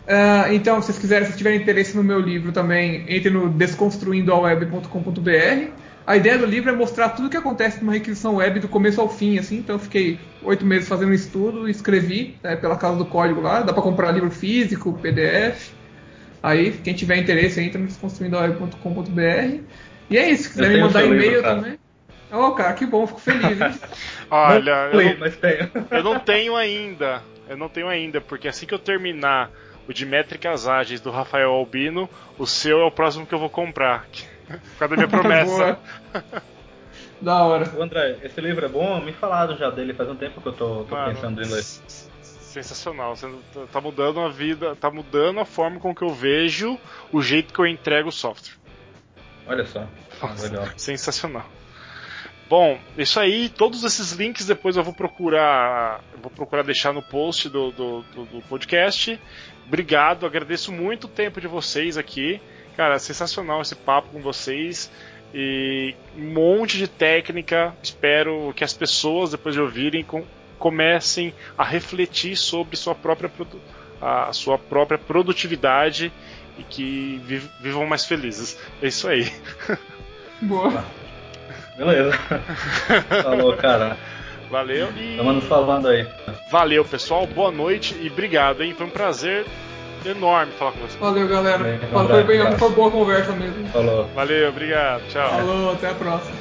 Uh, 0.05 0.51
então, 0.53 0.81
se 0.81 0.87
vocês 0.87 0.97
quiserem, 0.97 1.29
se 1.29 1.37
tiverem 1.37 1.61
interesse 1.61 1.95
no 1.95 2.03
meu 2.03 2.19
livro 2.19 2.51
também, 2.51 3.05
entre 3.07 3.29
no 3.29 3.47
desconstruindoaweb.com.br. 3.49 5.71
A 6.09 6.17
ideia 6.17 6.39
do 6.39 6.45
livro 6.47 6.71
é 6.71 6.73
mostrar 6.73 7.09
tudo 7.09 7.27
o 7.27 7.29
que 7.29 7.37
acontece 7.37 7.81
numa 7.81 7.93
requisição 7.93 8.37
web 8.37 8.59
do 8.59 8.67
começo 8.67 8.99
ao 8.99 9.07
fim, 9.07 9.37
assim. 9.37 9.57
Então, 9.57 9.75
eu 9.75 9.79
fiquei 9.79 10.19
oito 10.41 10.65
meses 10.65 10.89
fazendo 10.89 11.09
um 11.09 11.13
estudo 11.13 11.67
e 11.67 11.71
escrevi 11.71 12.35
né, 12.41 12.55
pela 12.55 12.75
casa 12.75 12.97
do 12.97 13.05
código 13.05 13.39
lá. 13.41 13.61
Dá 13.61 13.71
para 13.71 13.83
comprar 13.83 14.09
livro 14.09 14.31
físico, 14.31 14.91
PDF. 14.93 15.69
Aí, 16.41 16.71
quem 16.71 16.95
tiver 16.95 17.17
interesse, 17.17 17.61
entra 17.61 17.79
no 17.79 17.85
desconstruindoaweb.com.br. 17.85 19.61
E 20.09 20.17
é 20.17 20.31
isso. 20.31 20.45
Se 20.45 20.49
quiser 20.49 20.69
me 20.69 20.81
mandar 20.81 21.05
e-mail 21.05 21.43
também. 21.43 21.77
Oh, 22.31 22.53
cara, 22.53 22.73
que 22.73 22.87
bom, 22.87 23.05
fico 23.05 23.19
feliz. 23.19 23.61
Hein? 23.61 23.79
Olha, 24.31 24.89
eu, 24.91 25.19
não, 25.19 25.27
eu 25.95 26.03
não 26.03 26.19
tenho 26.19 26.55
ainda. 26.55 27.21
Eu 27.47 27.55
não 27.55 27.69
tenho 27.69 27.87
ainda, 27.87 28.19
porque 28.19 28.47
assim 28.47 28.65
que 28.65 28.73
eu 28.73 28.79
terminar 28.79 29.51
o 29.87 29.93
de 29.93 30.07
métricas 30.07 30.67
ágeis 30.67 31.01
do 31.01 31.11
Rafael 31.11 31.51
Albino, 31.51 32.09
o 32.35 32.47
seu 32.47 32.79
é 32.79 32.85
o 32.85 32.89
próximo 32.89 33.27
que 33.27 33.33
eu 33.35 33.39
vou 33.39 33.49
comprar. 33.49 34.07
Por 34.57 34.79
causa 34.79 34.95
da 34.95 34.95
minha 34.95 35.07
promessa. 35.09 35.79
da 37.21 37.43
hora. 37.43 37.69
O 37.77 37.81
André, 37.81 38.17
esse 38.23 38.39
livro 38.41 38.65
é 38.65 38.69
bom? 38.69 39.01
Me 39.01 39.13
falaram 39.13 39.55
já 39.55 39.69
dele 39.69 39.93
faz 39.93 40.09
um 40.09 40.15
tempo 40.15 40.41
que 40.41 40.47
eu 40.47 40.53
tô, 40.53 40.83
tô 40.85 40.95
Mano, 40.95 41.13
pensando 41.13 41.41
em 41.41 41.45
ler. 41.45 41.63
Sensacional, 41.63 43.13
tá, 43.15 43.61
tá 43.71 43.81
mudando 43.81 44.19
a 44.19 44.29
vida, 44.29 44.75
tá 44.75 44.89
mudando 44.89 45.39
a 45.39 45.45
forma 45.45 45.79
com 45.79 45.93
que 45.93 46.01
eu 46.01 46.09
vejo 46.09 46.79
o 47.11 47.21
jeito 47.21 47.53
que 47.53 47.59
eu 47.59 47.67
entrego 47.67 48.09
o 48.09 48.11
software. 48.11 48.57
Olha 49.45 49.65
só, 49.65 49.87
Nossa, 50.21 50.47
legal. 50.47 50.67
Sensacional. 50.75 51.45
Bom, 52.49 52.79
isso 52.97 53.19
aí, 53.19 53.47
todos 53.47 53.83
esses 53.83 54.13
links 54.13 54.47
depois 54.47 54.75
eu 54.75 54.83
vou 54.83 54.93
procurar, 54.93 56.03
eu 56.11 56.19
vou 56.19 56.31
procurar 56.31 56.63
deixar 56.63 56.91
no 56.91 57.03
post 57.03 57.47
do, 57.47 57.71
do, 57.71 58.01
do, 58.01 58.25
do 58.25 58.41
podcast. 58.49 59.21
Obrigado, 59.67 60.25
agradeço 60.25 60.71
muito 60.71 61.03
o 61.03 61.07
tempo 61.07 61.39
de 61.39 61.47
vocês 61.47 61.95
aqui. 61.95 62.41
Cara, 62.79 62.97
sensacional 62.97 63.61
esse 63.61 63.75
papo 63.75 64.07
com 64.07 64.21
vocês. 64.21 64.89
E 65.33 65.93
um 66.17 66.31
monte 66.31 66.77
de 66.77 66.87
técnica. 66.87 67.75
Espero 67.83 68.53
que 68.55 68.63
as 68.63 68.71
pessoas, 68.71 69.31
depois 69.31 69.53
de 69.53 69.59
ouvirem, 69.59 70.01
com, 70.01 70.23
comecem 70.57 71.33
a 71.57 71.63
refletir 71.65 72.37
sobre 72.37 72.77
sua 72.77 72.95
própria, 72.95 73.29
a 74.01 74.31
sua 74.31 74.57
própria 74.57 74.97
produtividade 74.97 76.09
e 76.57 76.63
que 76.63 77.21
vivam 77.59 77.85
mais 77.85 78.05
felizes. 78.05 78.57
É 78.81 78.87
isso 78.87 79.09
aí. 79.09 79.29
Boa. 80.39 80.85
Beleza. 81.77 82.13
Falou, 83.23 83.57
cara. 83.57 83.97
Valeu 84.49 84.89
e. 84.95 85.17
Estamos 85.17 85.43
falando 85.43 85.89
aí. 85.89 86.07
Valeu, 86.49 86.85
pessoal. 86.85 87.27
Boa 87.27 87.51
noite 87.51 87.93
e 88.01 88.07
obrigado, 88.07 88.63
hein? 88.63 88.73
Foi 88.73 88.85
um 88.85 88.89
prazer 88.89 89.45
enorme 90.05 90.51
falar 90.53 90.71
com 90.71 90.79
você. 90.79 90.97
Valeu, 90.97 91.27
galera. 91.27 91.63
Bem, 91.63 91.79
foi, 91.79 92.23
bem, 92.23 92.57
foi 92.57 92.69
boa 92.71 92.91
conversa 92.91 93.31
mesmo. 93.33 93.67
Falou. 93.69 94.07
Valeu, 94.15 94.49
obrigado. 94.49 95.01
Tchau. 95.09 95.29
Falou, 95.29 95.71
até 95.73 95.89
a 95.89 95.93
próxima. 95.93 96.38